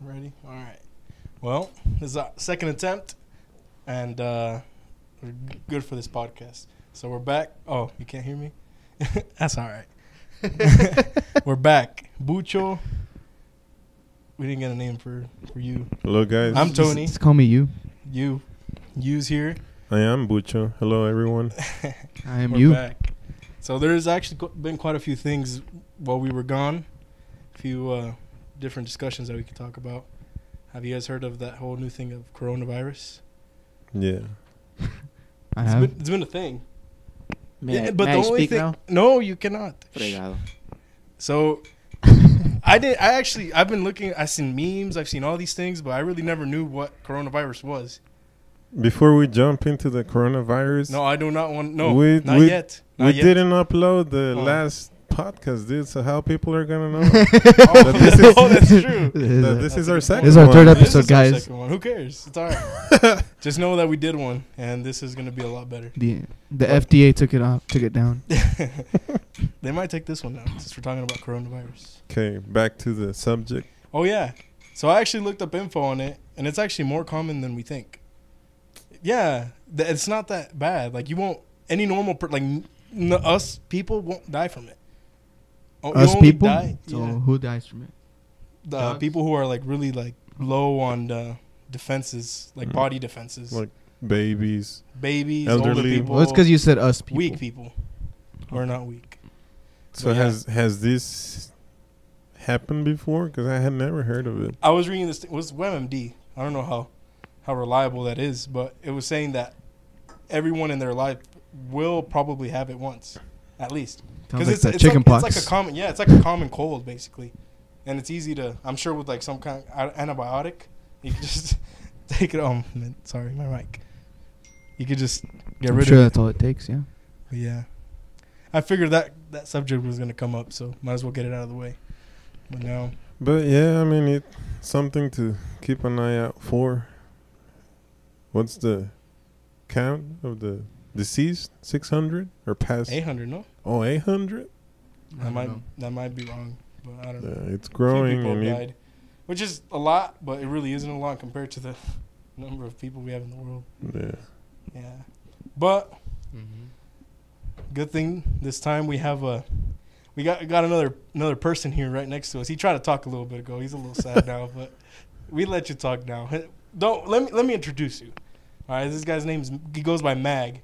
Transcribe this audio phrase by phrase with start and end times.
[0.00, 0.32] Ready?
[0.46, 0.78] All right.
[1.40, 3.14] Well, this is our second attempt,
[3.86, 4.60] and uh,
[5.22, 6.66] we're g- good for this podcast.
[6.92, 7.52] So we're back.
[7.66, 8.52] Oh, you can't hear me?
[9.38, 9.86] That's all right.
[11.44, 12.10] we're back.
[12.22, 12.78] Bucho.
[14.36, 15.86] We didn't get a name for, for you.
[16.02, 16.54] Hello, guys.
[16.56, 17.06] I'm Tony.
[17.06, 17.68] Just call me you.
[18.10, 18.42] You.
[18.96, 19.54] You's here.
[19.90, 20.72] I am Bucho.
[20.78, 21.52] Hello, everyone.
[22.26, 22.72] I am We're you.
[22.72, 23.12] back.
[23.60, 25.62] So there's actually qu- been quite a few things
[25.98, 26.84] while we were gone.
[27.54, 28.12] A few uh,
[28.64, 30.04] different discussions that we could talk about.
[30.72, 33.20] Have you guys heard of that whole new thing of coronavirus?
[33.92, 34.20] Yeah.
[35.56, 35.80] I It's have.
[35.82, 36.62] been, it's been a thing.
[37.60, 38.74] May, Yeah, I, but may the I only speak thing, now?
[38.88, 39.74] no, you cannot.
[39.94, 40.36] Fregado.
[41.18, 41.62] So
[42.64, 42.96] I did.
[42.98, 44.12] I actually I've been looking.
[44.14, 44.96] I've seen memes.
[44.96, 48.00] I've seen all these things, but I really never knew what coronavirus was.
[48.88, 51.74] Before we jump into the coronavirus, No, I do not want.
[51.74, 52.80] No, We- not we- yet.
[52.98, 53.22] we yet.
[53.22, 54.42] didn't upload the Oh.
[54.42, 55.86] last podcast, dude.
[55.88, 59.10] So how people are gonna know Oh, oh that this is oh, that's true.
[59.14, 60.24] that this is our second.
[60.24, 60.52] This is our one.
[60.54, 61.42] third This episode, is our guys.
[61.44, 61.68] second one.
[61.68, 62.26] Who cares?
[62.26, 63.22] It's all right.
[63.40, 65.92] Just know that we did one, and this is gonna be a lot better.
[65.96, 68.22] The the FDA took it off, took it down.
[69.62, 71.98] they might take this one down since we're talking about coronavirus.
[72.10, 73.66] Okay, back to the subject.
[73.92, 74.32] Oh yeah.
[74.74, 77.62] So I actually looked up info on it, and it's actually more common than we
[77.62, 78.00] think.
[79.02, 80.94] Yeah, th- it's not that bad.
[80.94, 84.78] Like you won't any normal per, like n- n- us people won't die from it.
[85.84, 86.48] Oh, Us people.
[86.48, 87.12] die- so yeah.
[87.20, 87.90] who dies from it?
[88.64, 88.98] the dogs?
[88.98, 91.36] people who are like really like low on the
[91.70, 92.72] defenses, like Mm.
[92.72, 93.68] body defenses, Like
[94.04, 94.82] babies.
[95.00, 95.98] babies, older elderly.
[95.98, 97.18] people, Well, it's because you said us people.
[97.18, 97.72] weak people.
[98.50, 99.18] We're not weak.
[99.92, 100.22] So But yeah.
[100.24, 101.52] has has this
[102.38, 103.26] happened before?
[103.26, 104.54] Because I had never heard of it.
[104.62, 105.24] I was reading this.
[105.24, 106.14] It was WebMD.
[106.36, 106.88] I don't know how
[107.42, 109.54] how reliable that is, but it was saying that
[110.30, 111.18] everyone in their life
[111.70, 113.18] will probably have it once,
[113.58, 114.02] at least.
[114.28, 115.24] because like it's, the it's chicken like, pox.
[115.26, 117.32] It's like a common, yeah, it's like a common cold basically,
[117.86, 118.56] and it's easy to.
[118.64, 120.62] I'm sure with like some kind of antibiotic,
[121.02, 121.56] you can just
[122.08, 122.40] take it.
[122.40, 122.64] Um,
[123.04, 123.80] sorry, my mic.
[124.78, 125.24] You could just
[125.60, 126.02] get I'm rid sure of it.
[126.04, 126.68] that's all it takes.
[126.68, 126.80] Yeah.
[127.30, 127.62] But yeah,
[128.52, 131.32] I figured that that subject was gonna come up, so might as well get it
[131.32, 131.76] out of the way.
[132.50, 132.90] But no,
[133.20, 134.26] But yeah, I mean, it's
[134.60, 136.86] something to keep an eye out for.
[138.32, 138.88] What's the
[139.68, 140.62] count of the
[140.94, 141.50] deceased?
[141.62, 142.90] 600 or past?
[142.92, 144.48] 800, no, Oh, 800?
[145.20, 145.62] I that might know.
[145.78, 147.42] that might be wrong, but I don't know.
[147.46, 148.16] Yeah, it's Few growing.
[148.18, 148.74] people And have died,
[149.26, 151.74] which is a lot, but it really isn't a lot compared to the
[152.36, 153.64] number of people we have in the world.
[153.94, 154.14] yeah.
[154.74, 154.90] Yeah,
[155.56, 155.92] but
[156.34, 156.64] mm-hmm.
[157.74, 159.44] good thing this time we have a
[160.16, 162.48] we got got another another person here right next to us.
[162.48, 163.60] He tried to talk a little bit ago.
[163.60, 164.72] He's a little sad now, but
[165.30, 166.28] we let you talk now.
[166.76, 168.12] Don't let me let me introduce you.
[168.68, 170.60] All right, this guy's name is he goes by Mag.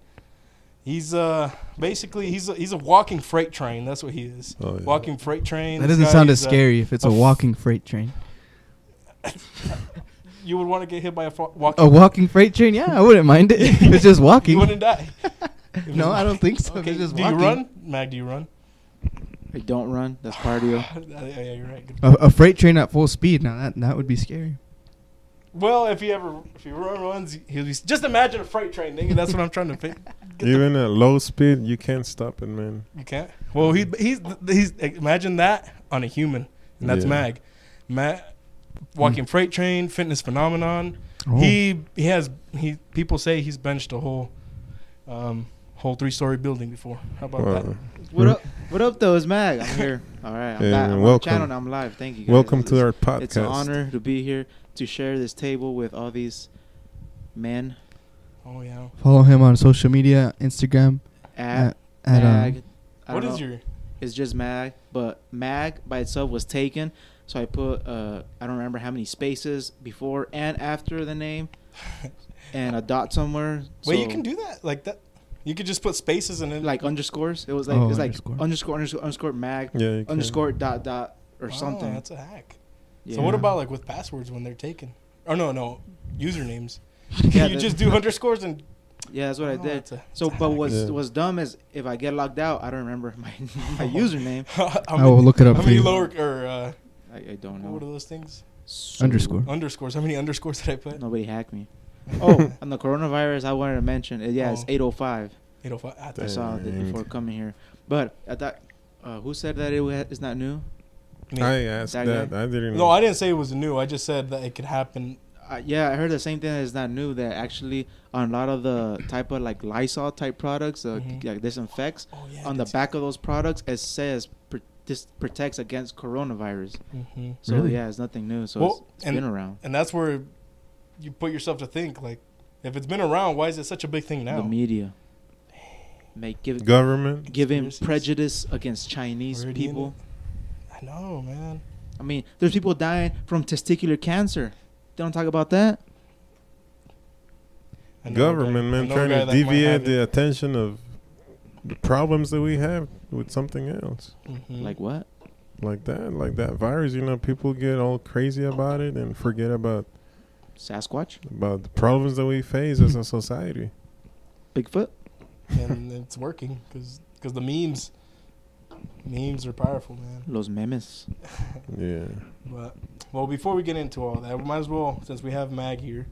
[0.85, 3.85] He's uh basically he's a, he's a walking freight train.
[3.85, 4.57] That's what he is.
[4.61, 4.85] Oh, yeah.
[4.85, 5.81] Walking freight train.
[5.83, 8.13] That doesn't guy sound as is, scary if it's a walking freight train.
[10.45, 11.85] you would want to get hit by a fa- walking.
[11.85, 12.75] A walking freight train?
[12.75, 13.61] Yeah, I wouldn't mind it.
[13.61, 14.53] if it's just walking.
[14.53, 14.81] you walking.
[14.81, 15.09] wouldn't die.
[15.87, 16.73] No, I don't think so.
[16.73, 16.97] If Okay.
[16.97, 17.39] just do walking.
[17.39, 18.11] you run, Mag?
[18.11, 18.49] Do you run?
[19.55, 20.19] I don't run.
[20.21, 20.85] That's cardio.
[21.09, 21.89] yeah, yeah, you're right.
[22.03, 23.45] A, a freight train at full speed.
[23.45, 24.59] Now that that would be scary.
[25.53, 28.97] Well, if he ever if he run runs, he'll be just imagine a freight train.
[28.97, 29.97] Nigga, that's what I'm trying to think.
[30.43, 32.85] Even at low speed, you can't stop it, man.
[32.97, 33.31] You can't.
[33.55, 36.47] Well, he he's he's imagine that on a human,
[36.81, 37.11] and that's Yeah.
[37.11, 37.41] Mag.
[37.89, 38.23] Mag,
[38.97, 40.99] walking freight train, fitness phenomenon.
[41.29, 41.37] Oh.
[41.39, 44.31] He he has he people say he's benched a whole
[45.09, 45.47] um
[45.77, 46.99] whole three story building before.
[47.19, 47.77] How about that?
[48.13, 48.41] What up?
[48.71, 49.15] What up, though?
[49.17, 49.61] It's Mag.
[49.61, 50.03] I'm here.
[50.25, 50.55] All right.
[50.55, 50.85] I'm Yeah.
[50.85, 51.33] I'm on welcome.
[51.33, 51.57] the channel.
[51.57, 51.97] I'm live.
[51.97, 52.25] Thank you.
[52.27, 52.33] Guys.
[52.33, 53.23] Welcome It's- to our podcast.
[53.23, 54.47] It's an honor to be here
[54.77, 56.49] to share this table with all these
[57.35, 57.77] men
[58.47, 58.89] Oh yeah.
[59.03, 61.01] Follow him on social media, Instagram
[61.37, 62.57] at, at, at Mag.
[62.57, 62.63] um,
[63.07, 63.47] I What don't is know.
[63.47, 63.61] your
[64.01, 66.93] It's just Mag, but Mag by itself was taken.
[67.27, 71.49] So I put uh I don't remember how many spaces before and after the name,
[72.53, 73.63] and a dot somewhere.
[73.87, 74.99] Wait, you can do that like that.
[75.45, 77.47] You could just put spaces and then like underscores.
[77.49, 78.37] It was like Oh, it's like underscore.
[78.41, 81.93] underscore underscore underscore Mag Yeah, underscore dot dot or Oh, something.
[81.95, 82.57] That's a hack.
[83.05, 83.17] Yeah.
[83.17, 84.95] So what about like with passwords when they're taken?
[85.27, 85.81] Oh no, no,
[86.19, 86.81] usernames.
[87.19, 88.63] Can Yeah, you just do underscores and?
[89.13, 89.77] Yeah, that's what I Oh, did.
[89.77, 90.59] that's a- So, but hack.
[90.59, 90.87] what's Yeah.
[90.91, 93.33] what's dumb is if I get locked out, I don't remember my
[93.79, 94.45] my username.
[94.89, 95.83] I will look it up How for many you.
[95.83, 96.73] lower or uh,
[97.13, 97.71] I, I don't know.
[97.71, 98.45] what are those things?
[98.67, 99.43] So- Underscore.
[99.49, 99.95] Underscores.
[99.95, 101.01] How many underscores did I put?
[101.01, 101.67] Nobody hacked me.
[102.21, 104.21] Oh, on the coronavirus, I wanted to mention.
[104.23, 104.73] It, yeah, it's Oh.
[104.73, 105.33] 805.
[105.65, 105.95] 805.
[106.01, 107.55] Ah, I saw it before coming here.
[107.89, 108.59] But I thought,
[109.05, 110.61] uh, who said that it wa- it's not new?
[111.33, 111.43] me.
[111.43, 112.33] I asked That that.
[112.33, 112.77] I didn't.
[112.77, 113.77] No, I didn't say it was new.
[113.77, 115.19] I just said that it could happen.
[115.51, 116.55] Uh, yeah, I heard the same thing.
[116.55, 117.13] It's not new.
[117.15, 121.25] That actually on a lot of the type of like Lysol type products, uh, Mhm.
[121.25, 122.47] like disinfects, Oh yeah.
[122.47, 126.77] On the did see back of those products, it says pr- this protects against coronavirus.
[126.93, 127.73] hmm So Really?
[127.73, 128.47] yeah, it's nothing new.
[128.47, 129.59] So Well, it's, it's and- been around.
[129.65, 130.23] And that's where
[131.01, 132.21] you put yourself to think like,
[132.63, 134.43] if it's been around, why is it such a big thing now?
[134.43, 134.93] The media
[136.15, 137.33] make give Government.
[137.33, 139.95] giving prejudice against Chinese Already people.
[140.73, 141.61] I know, man.
[141.99, 144.53] I mean, there's people dying from testicular cancer.
[145.01, 145.81] They don't talk about that.
[148.05, 150.79] I know a Government, guy- man, trying to that might have deviate the attention of
[151.65, 154.15] the problems that we have with something else.
[154.29, 154.61] Mhm.
[154.63, 155.07] Like what?
[155.63, 159.51] Like that, like that virus, you know, people get all crazy about it and forget
[159.51, 159.87] about
[160.55, 163.71] Sasquatch, about the problems that we face as a society.
[164.55, 164.89] Bigfoot.
[165.49, 167.91] and it's working because because the memes,
[169.05, 170.23] memes are powerful, man.
[170.27, 171.07] Los memes.
[171.79, 172.05] Yeah.
[172.47, 172.77] But
[173.13, 175.81] well, before we get into all that, we might as well, since we have Mag
[175.81, 176.07] here,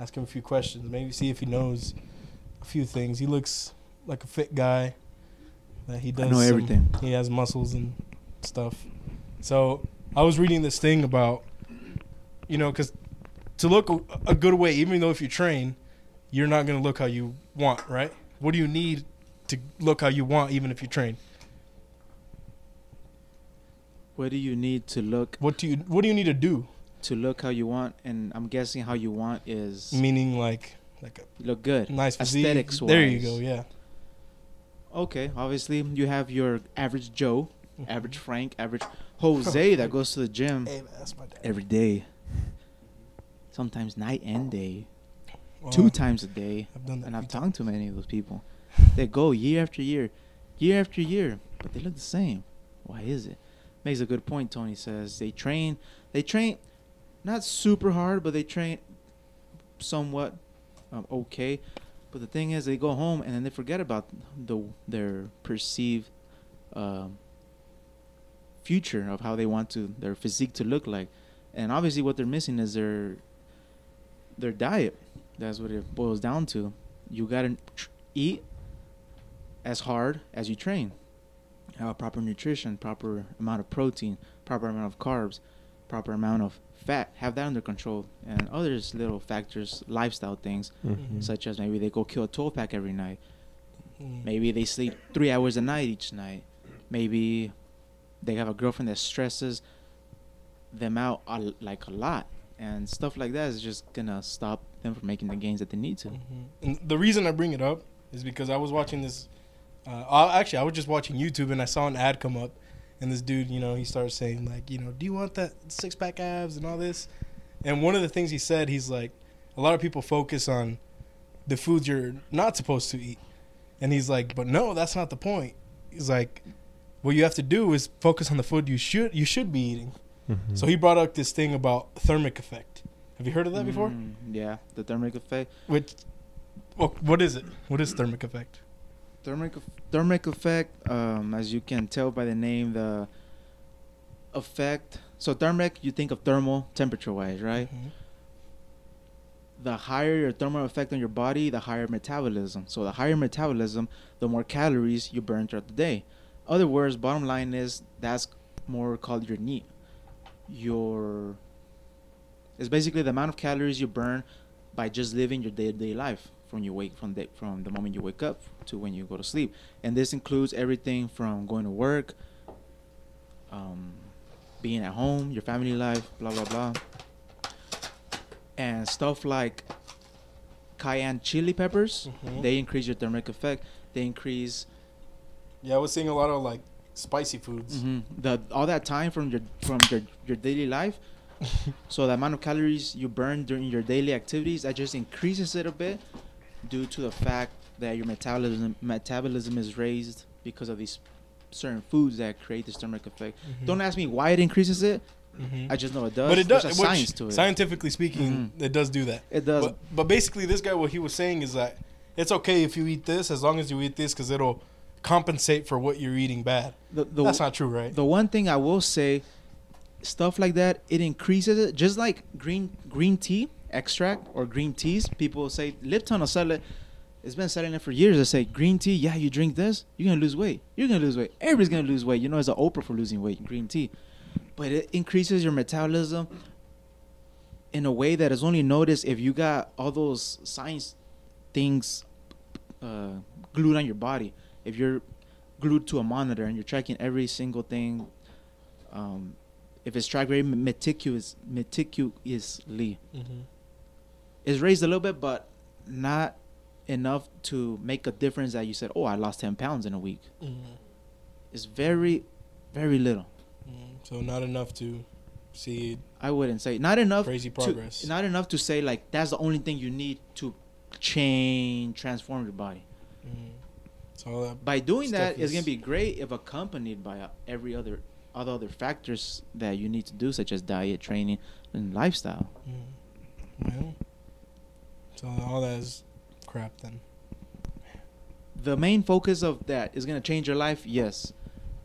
[0.00, 0.90] ask him a few questions.
[0.90, 1.94] Maybe see if he knows
[2.62, 3.18] a few things.
[3.18, 3.72] He looks
[4.06, 4.94] like a fit guy.
[5.86, 6.26] That he does.
[6.26, 6.94] I know some- everything.
[7.00, 7.94] he has muscles and
[8.42, 8.84] stuff.
[9.40, 9.86] So
[10.16, 11.44] I was reading this thing about,
[12.48, 12.92] you know, because
[13.58, 15.76] to look a, a good way, even though if you train,
[16.30, 18.12] you're not gonna look how you want, right?
[18.40, 19.04] What do you need
[19.48, 21.16] to look how you want, even if you train?
[24.16, 26.66] What do you need to look What do you What do you need to do?
[27.02, 27.94] to look how you want?
[28.04, 31.90] And I'm guessing how you want is Meaning like like a look good.
[31.90, 32.44] nice physique.
[32.46, 33.36] Aesthetics There you go.
[33.38, 33.64] Yeah.
[34.94, 37.48] Okay, obviously you have your average Joe,
[37.80, 37.90] Mm-hmm.
[37.90, 38.82] average Frank, average
[39.18, 41.38] Jose that goes to the gym Hey, dad.
[41.42, 42.04] every day.
[43.50, 44.86] Sometimes night and day,
[45.60, 46.68] Well, two times a day.
[46.74, 47.06] I've done that.
[47.08, 48.44] And I've talked to many of those people.
[48.96, 50.10] They go year after year,
[50.58, 52.42] year after year, but they look the same.
[52.84, 53.38] Why is it?
[53.84, 54.50] Makes a good point.
[54.50, 55.76] Tony says they train.
[56.12, 56.58] They train,
[57.22, 58.78] not super hard, but they train
[59.78, 60.34] somewhat
[60.92, 61.60] um, okay.
[62.10, 66.08] But the thing is, they go home and then they forget about the their perceived
[66.72, 67.18] um,
[68.62, 71.08] future of how they want to their physique to look like,
[71.52, 73.16] and obviously what they're missing is their
[74.38, 74.96] their diet.
[75.38, 76.72] That's what it boils down to.
[77.10, 77.56] You gotta
[78.14, 78.44] eat
[79.64, 80.92] as hard as you train.
[81.78, 85.40] Have proper nutrition, proper amount of protein, proper amount of carbs,
[85.88, 87.10] proper amount of fat.
[87.16, 91.22] Have that under control, and others little factors, lifestyle things, Mhm.
[91.22, 93.18] such as maybe they go kill a 12 pack every night.
[94.00, 94.24] Mm.
[94.24, 96.42] Maybe they sleep three hours a night each night.
[96.90, 97.52] Maybe
[98.22, 99.62] they have a girlfriend that stresses
[100.72, 102.26] them out a, like a lot,
[102.58, 105.76] and stuff like that is just gonna stop them from making the gains that they
[105.76, 106.08] need to.
[106.08, 106.18] Mhm.
[106.62, 107.82] And the reason I bring it up
[108.12, 109.28] is because I was watching this.
[109.86, 112.52] Uh, actually, I was just watching YouTube and I saw an ad come up,
[113.00, 115.52] and this dude, you know, he starts saying like, you know, do you want that
[115.68, 117.08] six pack abs and all this?
[117.64, 119.10] And one of the things he said, he's like,
[119.56, 120.78] a lot of people focus on
[121.46, 123.18] the foods you're not supposed to eat,
[123.80, 125.54] and he's like, but no, that's not the point.
[125.90, 126.42] He's like,
[127.02, 129.60] what you have to do is focus on the food you should you should be
[129.60, 129.92] eating.
[130.30, 130.56] Mhm.
[130.58, 132.82] So he brought up this thing about thermic effect.
[133.18, 133.90] Have you heard of that before?
[133.90, 135.52] Mm, yeah, the thermic effect.
[135.66, 135.94] Which,
[136.78, 137.44] well, what is it?
[137.68, 138.60] What is thermic effect?
[139.24, 139.54] Thermic
[139.90, 143.08] thermic effect, um, as you can tell by the name, the
[144.34, 144.98] effect.
[145.18, 147.68] So thermic, you think of thermal, temperature wise, right?
[147.72, 147.90] Mhm.
[149.62, 152.64] the higher your thermal effect on your body, the higher metabolism.
[152.66, 153.88] So the higher metabolism,
[154.18, 156.04] the more calories you burn throughout the day.
[156.46, 158.28] Other words, bottom line is that's
[158.68, 159.64] more called your NEAT.
[160.50, 161.36] Your
[162.58, 164.22] it's basically the amount of calories you burn
[164.74, 168.00] by just living your day-to-day life from you wake from the from the moment you
[168.00, 169.54] wake up to when you go to sleep.
[169.82, 172.14] And this includes everything from going to work,
[173.50, 173.92] um,
[174.62, 176.72] being at home, your family life, blah blah blah
[178.56, 179.64] and stuff like
[180.78, 182.42] cayenne chili peppers Mhm.
[182.42, 184.66] they increase your thermic effect they increase
[185.62, 186.60] Yeah, I was seeing a lot of like
[186.94, 187.78] spicy foods.
[187.82, 191.00] mhm, the all that time from your from your, your daily life
[191.88, 195.66] so the amount of calories you burn during your daily activities that just increases it
[195.66, 195.98] a bit
[196.68, 200.98] due to the fact that your metabolism metabolism is raised because of these
[201.50, 203.66] certain foods that create the stomach effect Mhm.
[203.66, 205.00] don't ask me why it increases it
[205.40, 205.70] Mhm.
[205.70, 206.62] i just know it does but it does.
[206.62, 208.62] There's a which, science to it Scientifically speaking, Mhm.
[208.62, 209.22] it does do that.
[209.30, 211.76] it does But, but basically, this guy, what he was saying is that
[212.16, 214.62] it's okay if you eat this as long as you eat this because it'll
[215.02, 216.72] compensate for what you're eating bad.
[216.92, 217.92] the, the, That's not true, right?
[217.94, 219.22] the one thing I will say,
[220.02, 221.74] stuff like that, it increases it.
[221.74, 226.62] Just like green green tea extract or green teas, people say Lipton will sell it.
[227.22, 228.16] It's been selling it for years.
[228.18, 230.60] They say green tea, yeah, you drink this, you're gonna lose weight.
[230.76, 231.32] You're gonna lose weight.
[231.40, 232.20] Everybody's gonna lose weight.
[232.20, 233.44] You know, it's an Oprah for losing weight.
[233.44, 233.90] Green tea,
[234.56, 236.28] but it increases your metabolism
[237.72, 240.94] in a way that is only noticed if you got all those science
[241.52, 242.04] things
[242.82, 243.12] uh,
[243.52, 244.32] glued on your body.
[244.64, 245.00] If you're
[245.60, 248.06] glued to a monitor and you're tracking every single thing
[248.92, 249.34] um,
[249.84, 253.40] if it's tracked very meticulous, meticulously, Mm-hmm.
[254.44, 255.48] It's raised a little bit, but
[255.86, 256.36] not
[256.86, 259.98] enough to make a difference that you said, "Oh, I lost ten pounds in a
[259.98, 260.74] week." Mm-hmm.
[261.52, 262.24] It's very,
[262.72, 263.26] very little.
[264.02, 265.04] So not enough to
[265.52, 267.24] see I wouldn't say not enough.
[267.24, 268.06] crazy to- progress.
[268.06, 270.54] not enough to say like that's the only thing you need to
[271.00, 272.84] change, transform your body.
[273.26, 273.50] mm
[274.14, 278.00] So By doing that, it's gonna be great if accompanied by uh, every other
[278.34, 281.38] other other factors that you need to do, such as diet, training,
[281.72, 282.50] and lifestyle.
[283.62, 283.94] Mm.
[285.24, 286.04] So all that is
[286.46, 287.00] crap then.
[288.62, 290.86] The main focus of that is gonna change your life.
[290.86, 291.32] Yes,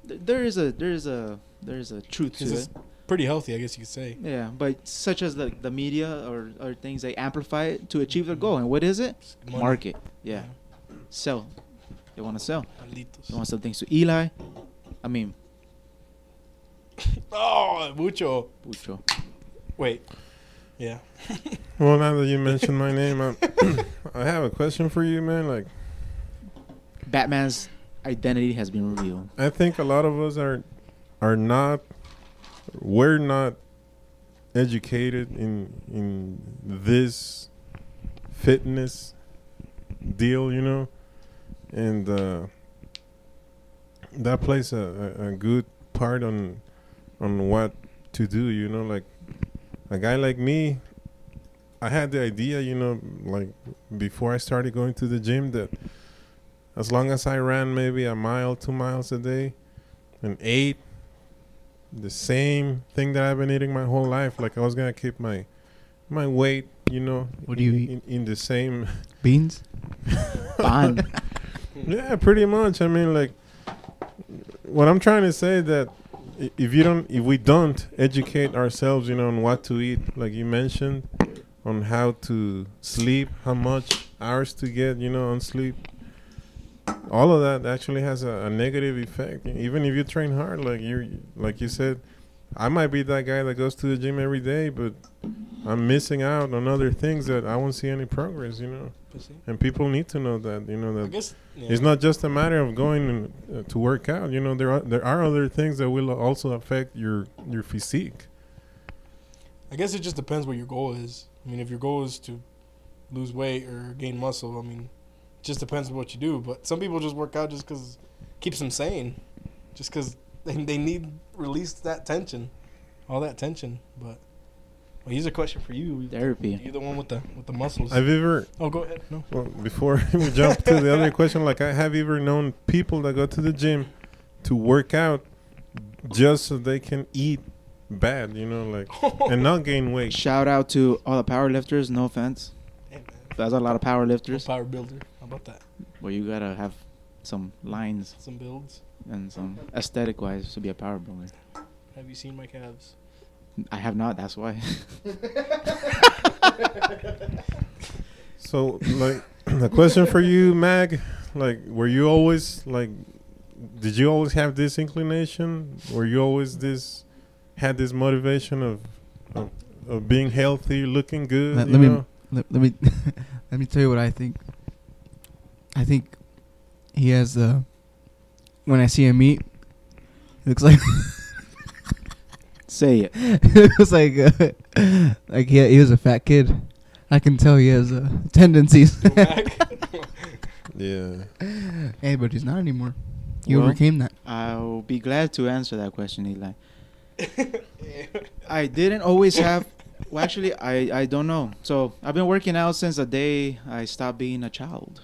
[0.08, 2.68] Th- there is a there is a there is a truth to it.
[3.08, 4.18] pretty healthy, I guess you could say.
[4.22, 8.26] Yeah, but such as the the media or or things they amplify it to achieve
[8.26, 8.42] their mm-hmm.
[8.42, 8.58] goal.
[8.58, 9.16] And what is it?
[9.46, 9.64] Money.
[9.64, 9.96] Market.
[10.24, 10.44] Yeah,
[11.10, 11.48] sell.
[12.16, 12.66] They want to sell.
[12.92, 14.28] They want to sell things to Eli.
[15.02, 15.34] I mean,
[17.32, 18.50] Oh, mucho.
[18.66, 19.00] Pucho.
[19.78, 20.02] Wait.
[20.80, 20.98] Yeah.
[21.78, 23.34] Well, now that you mentioned my name, I,
[24.14, 25.48] I have a question for you, man.
[25.48, 25.66] Like,
[27.08, 27.70] Batman's
[28.06, 29.30] identity has been revealed.
[29.38, 30.62] I think a lot of us are
[31.22, 31.80] are not
[32.82, 33.54] we're not
[34.54, 37.48] educated in in this
[38.34, 39.14] fitness
[40.18, 40.90] deal, you know,
[41.72, 42.42] and uh,
[44.12, 46.60] that plays a, a, a good part on
[47.22, 47.72] on what
[48.14, 48.48] to do.
[48.48, 49.04] You know, like
[49.90, 50.80] a guy like me,
[51.82, 53.50] I had the idea, you know, like
[53.98, 55.70] before I started going to the gym that
[56.76, 59.54] as long as I ran maybe a mile, two miles a day,
[60.22, 60.78] and ate
[61.92, 65.20] the same thing that I've been eating my whole life, like I was gonna keep
[65.20, 65.46] my
[66.10, 67.30] my weight, you know.
[67.46, 67.90] What do you in, eat?
[67.90, 68.88] In, in the same.
[69.22, 69.64] Beans?
[70.58, 71.12] Ban.
[71.88, 72.82] Yeah, pretty much.
[72.82, 73.32] I mean, like,
[74.64, 75.88] what I'm trying to say that
[76.40, 80.34] if you don't, if we don't educate ourselves, you know, on what to eat, like
[80.34, 81.08] you mentioned,
[81.66, 85.76] on how to sleep, how much hours to get, you know, on sleep,
[87.12, 89.46] all of that actually has a, a negative effect.
[89.46, 92.00] Even if you train hard, like you, like you said,
[92.56, 94.94] I might be that guy that goes to the gym every day, but
[95.66, 98.92] I'm missing out on other things that I won't see any progress, you know.
[99.48, 101.36] And people need to know that, you know, I that guess.
[101.56, 101.70] Yeah.
[101.72, 104.32] it's not just a matter of going and, uh, to work out.
[104.32, 108.28] You know, there are there are other things that will also affect your your physique.
[109.72, 111.28] I guess it just depends what your goal is.
[111.46, 112.42] I mean, if your goal is to
[113.12, 114.90] lose weight or gain muscle, I mean,
[115.42, 116.40] it just depends on what you do.
[116.40, 117.98] But some people just work out just because
[118.40, 119.20] keeps them sane,
[119.74, 120.16] just because
[120.46, 122.50] they, they need release that tension,
[123.08, 123.80] all that tension.
[123.98, 124.20] But
[125.06, 126.08] well, here's a question for you.
[126.08, 126.60] Therapy.
[126.64, 127.92] You're the one with the with the muscles.
[127.92, 129.02] I've ever oh, go ahead.
[129.10, 129.24] No.
[129.32, 133.14] well, before we jump to the other question, like I have ever known people that
[133.14, 133.88] go to the gym
[134.44, 135.26] to work out
[136.10, 137.40] just so they can eat
[137.90, 138.88] bad, you know, like
[139.32, 140.14] and not gain weight.
[140.14, 141.90] Shout out to all the power lifters.
[141.90, 142.52] No offense.
[142.90, 143.02] Hey,
[143.38, 143.52] man.
[143.52, 144.46] A lot of power lifters.
[144.46, 145.00] Power builder.
[145.20, 145.62] How about that?
[146.02, 146.74] Well, you gotta have
[147.24, 148.82] some lines Some builds.
[149.10, 151.28] And some aesthetic wise to be a power builder.
[151.96, 152.96] Have you seen my calves?
[153.72, 154.18] I have not.
[154.18, 154.60] That's why.
[158.38, 161.00] So, like, the question for you, Mag,
[161.36, 162.90] like, were you always like,
[163.80, 165.78] did you always have this inclination?
[165.94, 167.04] Were you always this,
[167.58, 168.82] had this motivation of,
[169.36, 169.52] of,
[169.88, 171.58] of being healthy, looking good?
[171.58, 172.74] Let- let me- Let, let me
[173.52, 174.36] let me tell you what I think.
[175.76, 176.16] I think
[176.96, 177.62] he has uh
[178.70, 179.42] when I see him eat,
[180.46, 180.80] it looks like
[182.68, 183.12] Say it.
[183.16, 186.56] it looks like uh, like he, he was a fat kid.
[187.10, 189.04] I can tell he has uh, tendencies.
[190.78, 191.24] Yeah.
[192.00, 192.96] hey, but he's not anymore.
[193.46, 194.14] He Well, overcame that.
[194.26, 196.54] I'll be glad to answer that question, Eli.
[198.50, 199.66] I didn't always have.
[200.10, 201.52] Well, actually, I I don't know.
[201.64, 205.02] So I've been working out since the day I stopped being a child.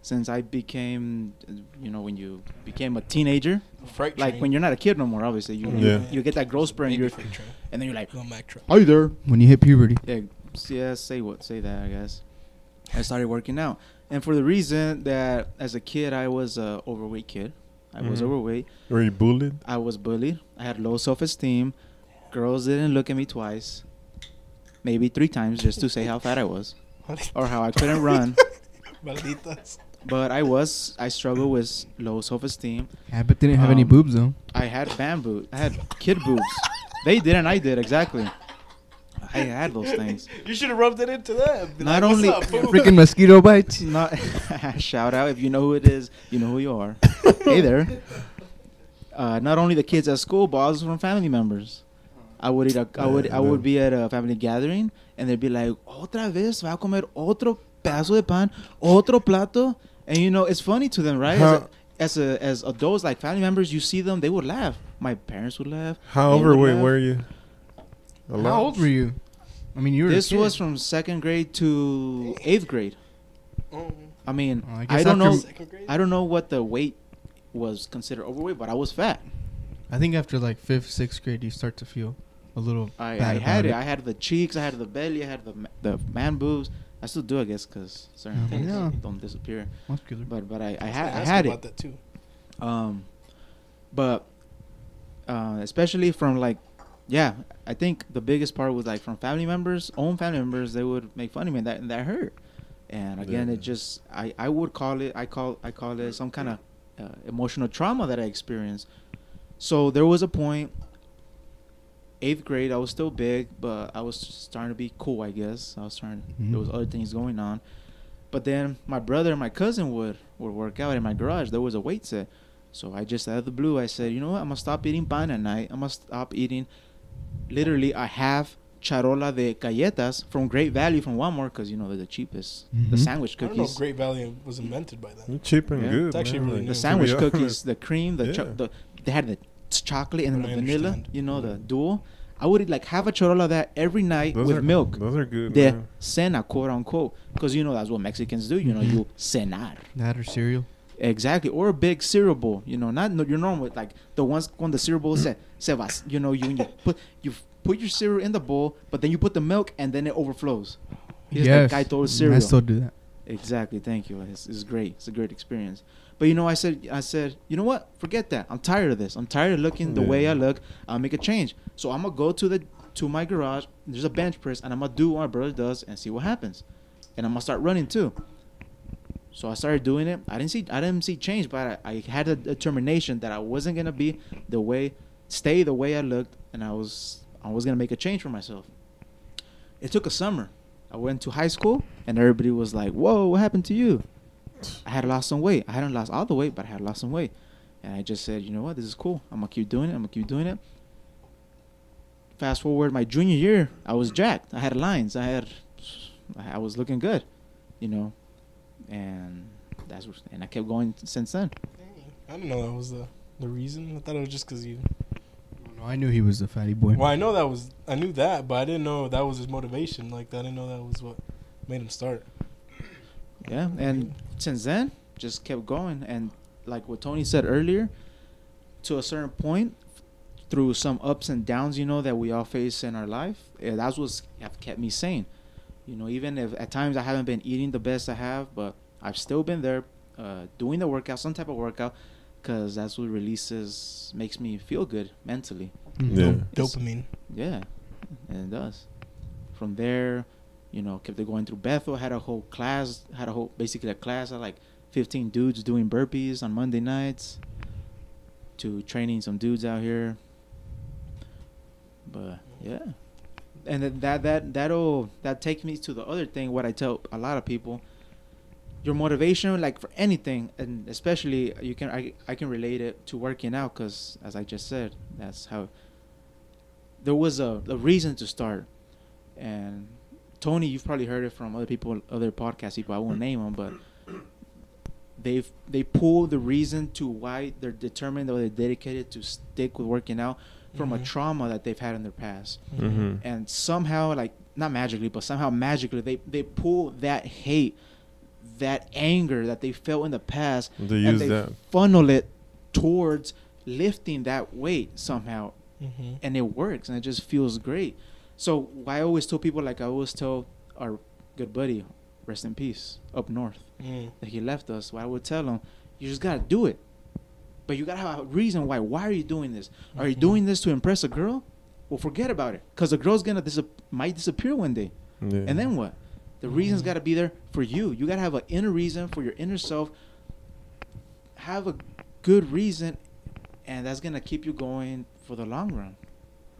[0.00, 1.34] Since I became,
[1.82, 3.60] you know, when you became a teenager,
[3.94, 4.40] Freight like train.
[4.42, 5.24] when you're not a kid no more.
[5.24, 5.98] Obviously, you Yeah.
[5.98, 7.48] you, you get that growth spurt, and, you're, freight train.
[7.72, 8.64] and then you're like, Little Mack truck.
[8.68, 10.20] "Hi there." When you hit puberty, Yeah,
[10.54, 10.94] s- yeah.
[10.94, 11.42] Say what?
[11.42, 11.82] Say that.
[11.84, 12.22] I guess.
[12.94, 13.78] I started working out,
[14.08, 17.52] and for the reason that as a kid I was a overweight kid.
[17.92, 18.26] I was Mhm.
[18.26, 18.66] overweight.
[18.88, 19.54] Were you bullied?
[19.66, 20.38] I was bullied.
[20.56, 21.74] I had low self esteem.
[22.30, 23.82] Girls didn't look at me twice,
[24.84, 26.74] maybe three times, just to say how fat I was
[27.34, 28.36] or how I couldn't run.
[29.04, 29.78] Malditas.
[30.08, 32.88] But I was, I struggled with low self esteem.
[33.12, 34.32] yeah, but didn't have any Um, boobs though.
[34.54, 35.46] I had bamboo.
[35.52, 36.42] I had kid boobs.
[37.04, 38.26] They did and I did exactly.
[39.34, 40.26] I had those things.
[40.46, 41.74] You should have rubbed it into them.
[41.78, 42.62] Not like, only- What's up.
[42.72, 43.80] Freaking mosquito bites.
[43.98, 44.16] Not
[44.78, 46.10] shout out if you know who it is.
[46.30, 46.96] You know who you are.
[47.44, 47.86] hey there.
[49.14, 51.82] uh, not only the kids at school, but also from family members.
[52.40, 55.40] I would eat a, I would I would be at a family gathering and they'd
[55.40, 58.48] be like, otra vez va a comer otro pedazo de pan,
[58.80, 59.74] otro plato,
[60.08, 61.38] and you know it's funny to them, right?
[61.38, 61.68] How-
[62.00, 64.76] as a, as a as adults, like family members, you see them, they would laugh.
[65.00, 65.96] My parents would laugh.
[66.10, 66.82] How overweight laugh.
[66.82, 67.18] were you?
[68.30, 68.50] A lot?
[68.50, 69.14] How old were you?
[69.76, 70.10] I mean, you were.
[70.10, 70.38] a This kid.
[70.38, 72.96] was from second grade to eighth grade.
[73.72, 73.92] Oh,
[74.26, 75.38] I mean, Oh, I I don't know.
[75.40, 75.86] grade.
[75.88, 76.96] I don't know what the weight
[77.52, 79.20] was considered overweight, but I was fat.
[79.90, 82.14] I think after like fifth, sixth grade, you start to feel
[82.54, 82.90] a little.
[82.98, 83.80] I, bad I had about it.
[83.80, 84.54] I had the cheeks.
[84.56, 85.24] I had the belly.
[85.24, 86.70] I had the the man boobs.
[87.02, 88.48] I still do, I guess, because certain Mhm.
[88.50, 88.90] things Yeah.
[89.02, 89.66] don't disappear.
[89.88, 90.24] Muscular.
[90.28, 91.62] But but I, I was had I had about it.
[91.62, 91.94] that too.
[92.60, 93.04] Um,
[93.92, 94.24] but
[95.28, 96.58] uh, especially from like,
[97.06, 97.34] yeah,
[97.66, 100.72] I think the biggest part was like from family members, own family members.
[100.72, 102.32] They would make fun of me, and that and that hurt.
[102.90, 103.54] And again, Yeah.
[103.54, 106.58] it just I I would call it I call I call it some kind of
[106.98, 108.88] uh, emotional trauma that I experienced.
[109.58, 110.72] So there was a point.
[112.20, 115.22] Eighth grade, I was still big, but I was starting to be cool.
[115.22, 116.22] I guess I was starting.
[116.38, 116.74] There was Mhm.
[116.74, 117.60] other things going on,
[118.32, 121.50] but then my brother and my cousin would would work out in my garage.
[121.50, 122.28] There was a weight set,
[122.72, 124.38] so I just out of the blue, I said, you know what?
[124.40, 125.68] I'm gonna stop eating pan at night.
[125.70, 126.66] I'm gonna stop eating,
[127.50, 131.96] literally a half charola de galletas from Great Value from Walmart because you know they're
[131.96, 132.66] the cheapest.
[132.72, 132.98] The Mhm.
[132.98, 133.54] sandwich cookies.
[133.54, 135.24] I don't know if Great Value was invented by then.
[135.28, 135.90] You're cheap and Yeah.
[135.90, 136.06] good.
[136.08, 136.48] It's actually man.
[136.48, 136.68] really Like, new.
[136.68, 138.70] the sandwich cookies, the cream, the, cho- the
[139.04, 140.88] they had the t- chocolate and But the I vanilla.
[140.88, 141.08] understand.
[141.12, 141.66] You know the Mhm.
[141.66, 142.04] dual.
[142.40, 144.98] I would eat like half a charola of that every night Those with are, milk.
[144.98, 145.52] Those are good.
[145.54, 145.88] De man.
[145.98, 148.58] cena, quote unquote, because you know that's what Mexicans do.
[148.58, 149.76] You know, you cenar.
[149.96, 150.64] That or cereal.
[151.00, 152.62] Exactly, or a big cereal bowl.
[152.66, 155.72] You know, not no, your normal like the ones when the cereal bowl se, se
[155.74, 156.02] vas.
[156.08, 157.32] You know, you, you put you
[157.64, 160.14] put your cereal in the bowl, but then you put the milk and then it
[160.16, 160.78] overflows.
[161.30, 161.70] Here's the yes.
[161.70, 162.92] guy told I still do that.
[163.26, 163.78] Exactly.
[163.78, 164.22] Thank you.
[164.22, 164.92] It's, it's great.
[164.92, 165.82] It's a great experience.
[166.18, 167.88] But you know, I said, I said, you know what?
[167.98, 168.46] Forget that.
[168.50, 169.14] I'm tired of this.
[169.14, 170.60] I'm tired of looking the way I look.
[170.88, 171.54] I'll make a change.
[171.76, 172.62] So I'm gonna go to the
[172.94, 173.66] to my garage.
[173.86, 176.24] There's a bench press, and I'm gonna do what my brother does and see what
[176.24, 176.64] happens.
[177.16, 178.12] And I'm gonna start running too.
[179.30, 180.18] So I started doing it.
[180.28, 183.38] I didn't see I didn't see change, but I, I had a determination that I
[183.38, 184.94] wasn't gonna be the way,
[185.28, 188.30] stay the way I looked, and I was I was gonna make a change for
[188.30, 188.66] myself.
[189.80, 190.50] It took a summer.
[190.90, 194.02] I went to high school, and everybody was like, "Whoa, what happened to you?"
[194.86, 195.64] I had lost some weight.
[195.68, 197.32] I hadn't lost all the weight, but I had lost some weight,
[197.82, 198.76] and I just said, "You know what?
[198.76, 199.22] This is cool.
[199.30, 199.94] I'm gonna keep doing it.
[199.94, 200.58] I'm gonna keep doing it."
[202.38, 204.54] Fast forward, my junior year, I was jacked.
[204.54, 205.16] I had lines.
[205.16, 205.48] I had,
[206.38, 207.24] I was looking good,
[207.80, 208.12] you know,
[208.88, 209.48] and
[209.88, 211.50] that's what, and I kept going since then.
[212.28, 213.06] I didn't know that was the
[213.40, 213.96] the reason.
[213.96, 214.78] I thought it was just because you.
[215.76, 216.94] No, I knew he was the fatty boy.
[216.94, 219.48] Well, I know that was I knew that, but I didn't know that was his
[219.48, 220.10] motivation.
[220.10, 221.16] Like I didn't know that was what
[221.66, 222.24] made him start.
[223.50, 226.04] Yeah, and since then, just kept going.
[226.06, 226.30] And
[226.66, 227.88] like what Tony said earlier,
[228.84, 229.74] to a certain point,
[230.50, 233.74] through some ups and downs, you know, that we all face in our life, eh,
[233.74, 235.26] that's what's have kept me sane.
[235.86, 238.74] You know, even if at times I haven't been eating the best I have, but
[239.02, 239.84] I've still been there,
[240.18, 241.94] uh, doing the workout, some type of workout,
[242.40, 245.70] because that's what releases, makes me feel good mentally.
[245.98, 246.16] Mhm.
[246.16, 246.32] Yeah.
[246.54, 247.04] Dopamine.
[247.34, 247.60] Yeah,
[248.28, 248.86] and it does.
[249.54, 250.24] From there,
[250.70, 251.96] you know, kept it going through Bethel.
[251.96, 253.04] Had a whole class.
[253.16, 254.56] Had a whole basically a class of like
[254.92, 257.38] 15 dudes doing burpees on Monday nights.
[258.58, 260.16] To training some dudes out here.
[262.10, 262.80] But yeah,
[263.66, 266.50] and that that that'll that takes me to the other thing.
[266.50, 267.80] What I tell a lot of people.
[268.84, 273.16] Your motivation, like for anything, and especially you can I, I can relate it to
[273.16, 275.68] working out because as I just said, that's how
[277.02, 278.66] there was a, a reason to start.
[279.36, 279.88] And
[280.40, 282.94] Tony, you've probably heard it from other people, other podcast people.
[282.94, 283.72] I won't name them, but
[285.20, 289.86] they've they pull the reason to why they're determined or they're dedicated to stick with
[289.88, 290.38] working out
[290.76, 291.04] from a Mhm.
[291.04, 292.60] trauma that they've had in their past.
[292.76, 293.16] Mm-hmm.
[293.26, 297.76] And somehow, like not magically, but somehow magically, they they pull that hate,
[298.58, 301.52] that anger that they felt in the past, They and use they that.
[301.70, 302.28] funnel it
[302.72, 303.34] towards
[303.66, 306.14] lifting that weight somehow Mm-hmm.
[306.24, 307.96] and it works and it just feels great.
[308.38, 310.46] So why I always tell people like I always tell
[310.78, 310.98] our
[311.36, 311.84] good buddy,
[312.24, 314.12] rest in peace, up north, Mm.
[314.20, 314.92] that he left us.
[314.92, 315.60] What I would tell him,
[315.98, 316.78] you just gotta do it,
[317.66, 318.78] but you gotta have a reason why.
[318.78, 319.70] Why are you doing this?
[319.96, 320.20] Are you Mhm.
[320.20, 321.42] doing this to impress a girl?
[321.90, 325.44] Well, forget about it, cause the girl's gonna dis- might disappear one day, Yeah.
[325.48, 325.94] and then what?
[326.40, 326.84] The reason's Mhm.
[326.86, 327.90] gotta be there for you.
[327.90, 329.90] You gotta have an inner reason for your inner self.
[331.36, 331.74] Have a
[332.22, 332.98] good reason,
[333.66, 335.96] and that's gonna keep you going for the long run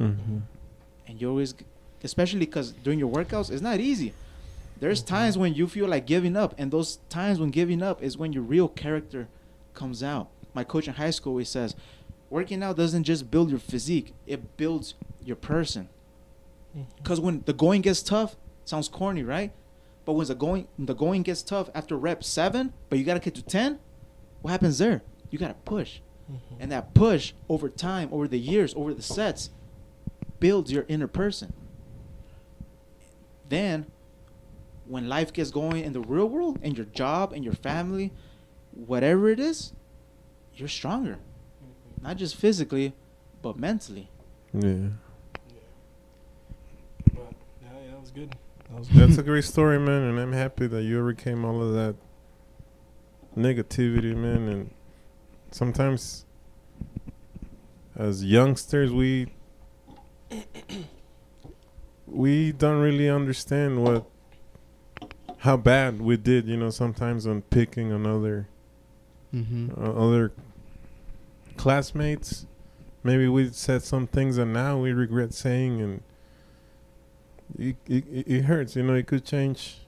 [0.00, 0.42] Mhm.
[1.08, 1.54] And you always
[2.04, 4.12] especially because during your workouts it's not easy
[4.78, 5.06] there's Mhm.
[5.06, 8.32] times when you feel like giving up and those times when giving up is when
[8.32, 9.26] your real character
[9.74, 11.74] comes out my coach in high school always says
[12.30, 14.94] working out doesn't just build your physique; it builds
[15.24, 15.88] your person.
[16.98, 19.50] Because when the going gets tough, sounds corny, right?
[20.04, 23.20] But when the going when the going gets tough after rep seven, but you gotta
[23.20, 23.78] get to ten,
[24.42, 25.02] what happens there?
[25.30, 26.00] You gotta push,
[26.60, 29.48] and that push over time, over the years, over the sets,
[30.40, 31.52] builds your inner person.
[33.48, 33.86] Then,
[34.86, 38.12] when life gets going in the real world, and your job and your family,
[38.72, 39.72] whatever it is,
[40.54, 41.18] you're stronger,
[42.02, 42.92] not just physically,
[43.42, 44.08] but mentally.
[44.52, 44.60] Yeah.
[47.14, 48.34] But yeah, yeah, that was good.
[48.70, 49.00] That was good.
[49.00, 51.96] That's a great story, man, and I'm happy that you overcame all of that
[53.36, 54.48] negativity, man.
[54.48, 54.70] And
[55.50, 56.24] sometimes,
[57.96, 59.28] as youngsters, we
[62.06, 64.04] we don't really understand what
[65.38, 66.46] how bad we did.
[66.46, 68.48] You know, sometimes on picking another other
[69.34, 69.70] Mm-hmm.
[69.78, 70.32] uh, other
[71.58, 72.46] classmates.
[73.04, 76.02] Maybe we said some things that now we regret saying, and
[77.58, 78.74] it, it, it it hurts.
[78.74, 79.78] You know, it could change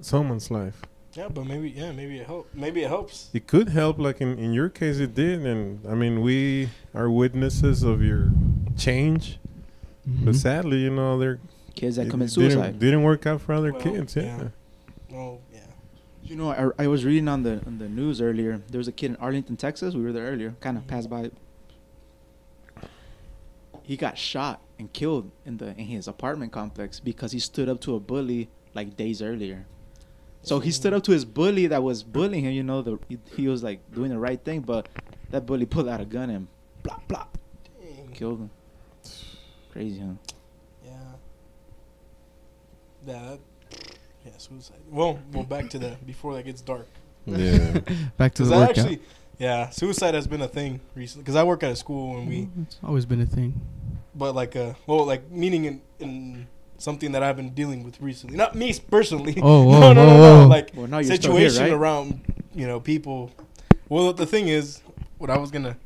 [0.00, 0.80] someone's life.
[1.12, 2.48] Yeah, but maybe yeah, maybe it help.
[2.54, 3.28] Maybe it helps.
[3.34, 5.44] It could help, like in, in your case, it did.
[5.44, 8.30] And I mean, we are witnesses of your
[8.76, 9.38] change.
[10.08, 10.24] Mm-hmm.
[10.24, 11.38] But sadly, you know, they're
[11.74, 12.78] Kids that it commit didn't, suicide.
[12.78, 14.16] didn't work out for other Well, kids.
[14.16, 14.48] Yeah.
[15.10, 15.16] yeah.
[15.16, 15.60] Oh yeah.
[16.22, 18.62] You know, I, I was reading on the on the news earlier.
[18.70, 19.94] There was a kid in Arlington, Texas.
[19.94, 20.54] We were there earlier.
[20.60, 21.30] Kind of passed by.
[23.82, 27.80] He got shot and killed in the in his apartment complex because he stood up
[27.82, 29.66] to a bully like days earlier.
[30.42, 32.52] So he stood up to his bully that was bullying him.
[32.52, 34.88] You know, the he, he was like doing the right thing, but
[35.30, 36.46] that bully pulled out a gun and
[36.82, 37.26] blah blah
[37.80, 38.08] Dang.
[38.12, 38.50] killed him.
[39.76, 40.06] Crazy, huh?
[40.82, 40.90] Yeah.
[43.06, 43.12] Yeah.
[43.12, 43.38] That,
[44.24, 44.32] yeah.
[44.38, 44.78] Suicide.
[44.90, 46.88] Well, well, back to the before that gets dark.
[47.26, 47.80] Yeah.
[48.16, 48.70] Back to the workout.
[48.78, 49.00] actually,
[49.36, 51.24] yeah, suicide has been a thing recently.
[51.24, 53.60] Because I work at a school and we, it's always been a thing.
[54.14, 56.46] but like, uh, well, like meaning in, in
[56.78, 58.36] something that I've been dealing with recently.
[58.36, 59.34] Not me personally.
[59.42, 60.40] Oh, no, whoa, no, no, whoa, no.
[60.42, 60.46] whoa.
[60.46, 61.78] Like Well, now you're still here, situation right?
[61.78, 62.20] around,
[62.54, 63.30] you know, people.
[63.90, 64.80] Well, the thing is,
[65.18, 65.76] what I was gonna,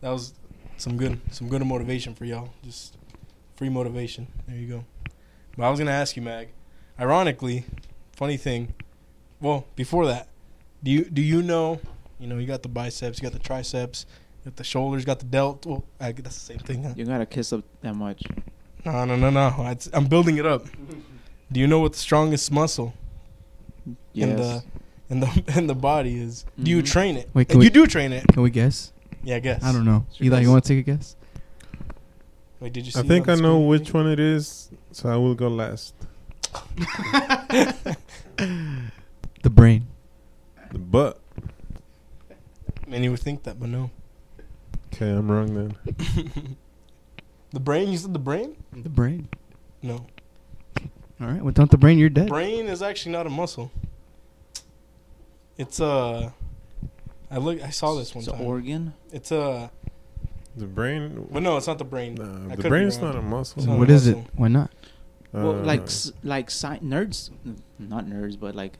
[0.00, 0.32] that was
[0.78, 2.48] some good, some good motivation for y'all.
[2.64, 2.95] Just
[3.56, 4.26] free motivation.
[4.46, 4.84] There you go.
[5.56, 6.48] But I was gonna ask you, Mag.
[7.00, 7.64] Ironically,
[8.12, 8.74] funny thing.
[9.40, 10.28] Well, before that,
[10.82, 11.80] do you do you know?
[12.18, 14.06] You know, you got the biceps, you got the triceps,
[14.44, 15.66] you got the shoulders, you got the delt.
[15.66, 16.82] Well, I, that's the same thing.
[16.84, 16.94] Huh?
[16.96, 18.22] You gotta kiss up that much.
[18.84, 19.54] No, no, no, no.
[19.70, 20.64] It's, I'm building it up.
[21.52, 22.94] Do you know what the strongest muscle
[24.12, 24.28] Yes.
[24.28, 24.64] in the
[25.10, 26.44] in the in the body is?
[26.60, 26.86] Do you Mhm.
[26.90, 27.30] train it?
[27.34, 28.26] Wait, can And we- you do train it.
[28.32, 28.92] Can we guess?
[29.22, 29.62] Yeah, I guess.
[29.62, 30.06] I don't know.
[30.20, 30.44] Eli, does.
[30.44, 31.16] you want to take a guess?
[32.60, 32.92] Wait, did you?
[32.98, 33.66] I think I know screen?
[33.68, 35.94] which one it is, so I will go last.
[39.42, 39.86] The brain.
[40.72, 41.20] The butt.
[42.86, 43.90] Many would think that, but no.
[44.92, 46.56] Okay, I'm wrong then.
[47.52, 47.90] The brain?
[47.90, 48.56] You said the brain?
[48.72, 49.28] The brain.
[49.80, 50.04] No.
[51.20, 51.42] All right.
[51.42, 52.28] Without the brain, you're dead.
[52.28, 53.70] Brain is actually not a muscle.
[55.56, 56.34] It's a.
[57.30, 57.62] I look.
[57.62, 58.46] I saw this one It's an time.
[58.46, 58.94] organ.
[59.12, 59.70] It's a.
[60.56, 61.26] The brain.
[61.30, 62.14] But no, it's not the brain.
[62.14, 63.58] Nah, the could be brain's not a muscle.
[63.60, 64.16] It's not What a is it?
[64.34, 64.70] Why not?
[65.32, 67.30] well, Uh, like s- like sci- nerds,
[67.78, 68.78] not nerds, but like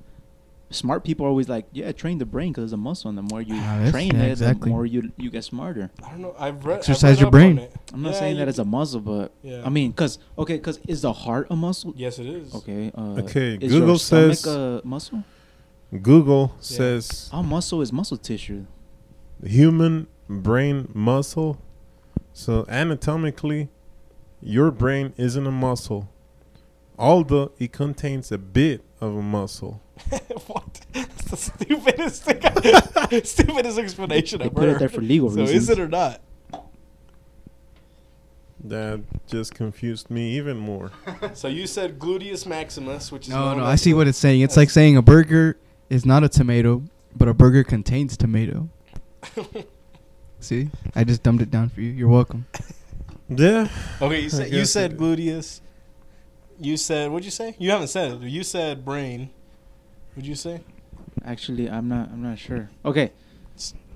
[0.70, 3.22] smart people are always like, yeah, train the brain because it's a muscle, and the
[3.22, 4.64] more you Ah, train yeah, it, exactly.
[4.70, 5.90] the more you you get smarter.
[6.02, 6.34] I don't know.
[6.38, 6.74] I've read.
[6.74, 7.68] I've Exercise read your brain.
[7.92, 9.62] I'm not Yeah, saying that you- it's a muscle, but Yeah.
[9.64, 11.92] I mean, cause okay, cause is the heart a muscle?
[11.94, 12.54] Yes, it is.
[12.54, 12.90] Okay.
[12.96, 15.24] Uh, Okay, Is Google your says- a muscle?
[16.02, 18.64] Google says All muscle is muscle tissue.
[19.44, 21.58] human brain muscle.
[22.36, 23.70] So anatomically,
[24.42, 26.10] your brain isn't a muscle,
[26.98, 29.80] although it contains a bit of a muscle.
[30.46, 30.80] what?
[30.92, 32.42] That's the stupidest thing.
[33.24, 35.66] stupidest explanation They I've put it there for legal so reasons.
[35.66, 36.20] So is it or not?
[38.62, 40.90] That just confused me even more.
[41.32, 43.64] So you said gluteus maximus, which is No, known no.
[43.64, 44.42] I see what it's saying.
[44.42, 45.56] It's like saying a burger
[45.88, 46.82] is not a tomato,
[47.16, 48.68] but a burger contains tomato.
[50.46, 51.90] See, I just dumbed it down for you.
[51.90, 52.46] You're welcome.
[53.28, 53.66] Yeah,
[54.00, 55.60] Okay, you said you said gluteus.
[56.60, 57.56] You said what'd you say?
[57.58, 58.20] You haven't said it.
[58.22, 59.30] You said brain.
[60.14, 60.60] What'd you say?
[61.24, 62.08] Actually, I'm not.
[62.12, 62.70] I'm not sure.
[62.84, 63.10] Okay,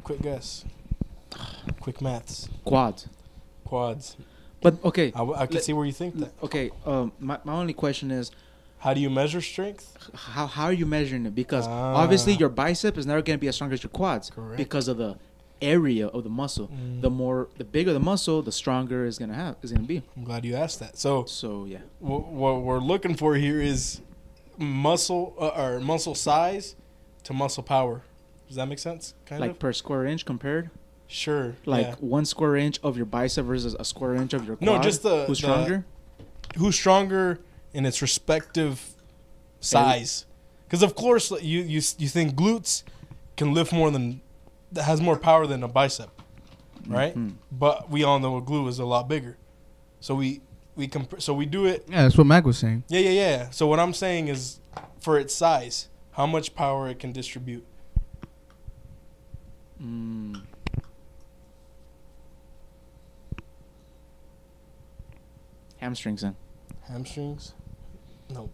[0.02, 0.64] Quick guess.
[1.80, 2.48] Quick maths.
[2.64, 3.06] quads.
[3.64, 4.16] Quads.
[4.60, 6.32] But okay, I, w- I can Let- see where you think that.
[6.42, 6.72] okay.
[6.84, 8.32] Um, my my only question is,
[8.78, 9.84] How do you measure strength?
[10.14, 11.34] how how are you measuring it?
[11.36, 12.38] Because obviously Ah.
[12.40, 14.56] your bicep is never gonna be as strong as your quads Correct.
[14.56, 15.16] because of the
[15.62, 16.68] area of the muscle.
[16.68, 17.00] Mm.
[17.02, 19.56] The more, the bigger the muscle, the stronger it's gonna have.
[19.62, 20.02] Is gonna be.
[20.16, 20.98] I'm glad you asked that.
[20.98, 21.78] So So yeah.
[22.00, 24.00] wh- what we're looking for here is
[24.58, 26.76] muscle uh, or muscle size
[27.24, 28.02] to muscle power.
[28.46, 29.14] Does that make sense?
[29.26, 29.58] Kind like of.
[29.58, 30.70] per square inch compared.
[31.06, 31.54] Sure.
[31.66, 31.94] Like yeah.
[32.00, 34.66] one square inch of your bicep versus a square inch of your quad.
[34.66, 35.84] No, just the- who's the- stronger.
[36.56, 37.40] who's stronger
[37.72, 38.94] in its respective
[39.60, 40.26] size.
[40.66, 42.82] Because of course you you you think glutes
[43.36, 44.20] can lift more than
[44.72, 46.10] that has more power than a bicep,
[46.86, 47.14] right?
[47.16, 47.34] Mhm.
[47.50, 49.36] But we all know a glute is a lot bigger.
[50.00, 50.40] So we
[50.76, 51.84] we comp- so we do it.
[51.88, 52.84] Yeah, that's what Mag was saying.
[52.88, 53.50] Yeah, yeah, yeah.
[53.50, 54.60] So what I'm saying is,
[55.00, 57.64] for its size, how much power it can distribute.
[59.82, 60.42] Mm.
[65.78, 66.36] Hamstrings then.
[66.88, 67.54] Hamstrings.
[68.28, 68.50] No,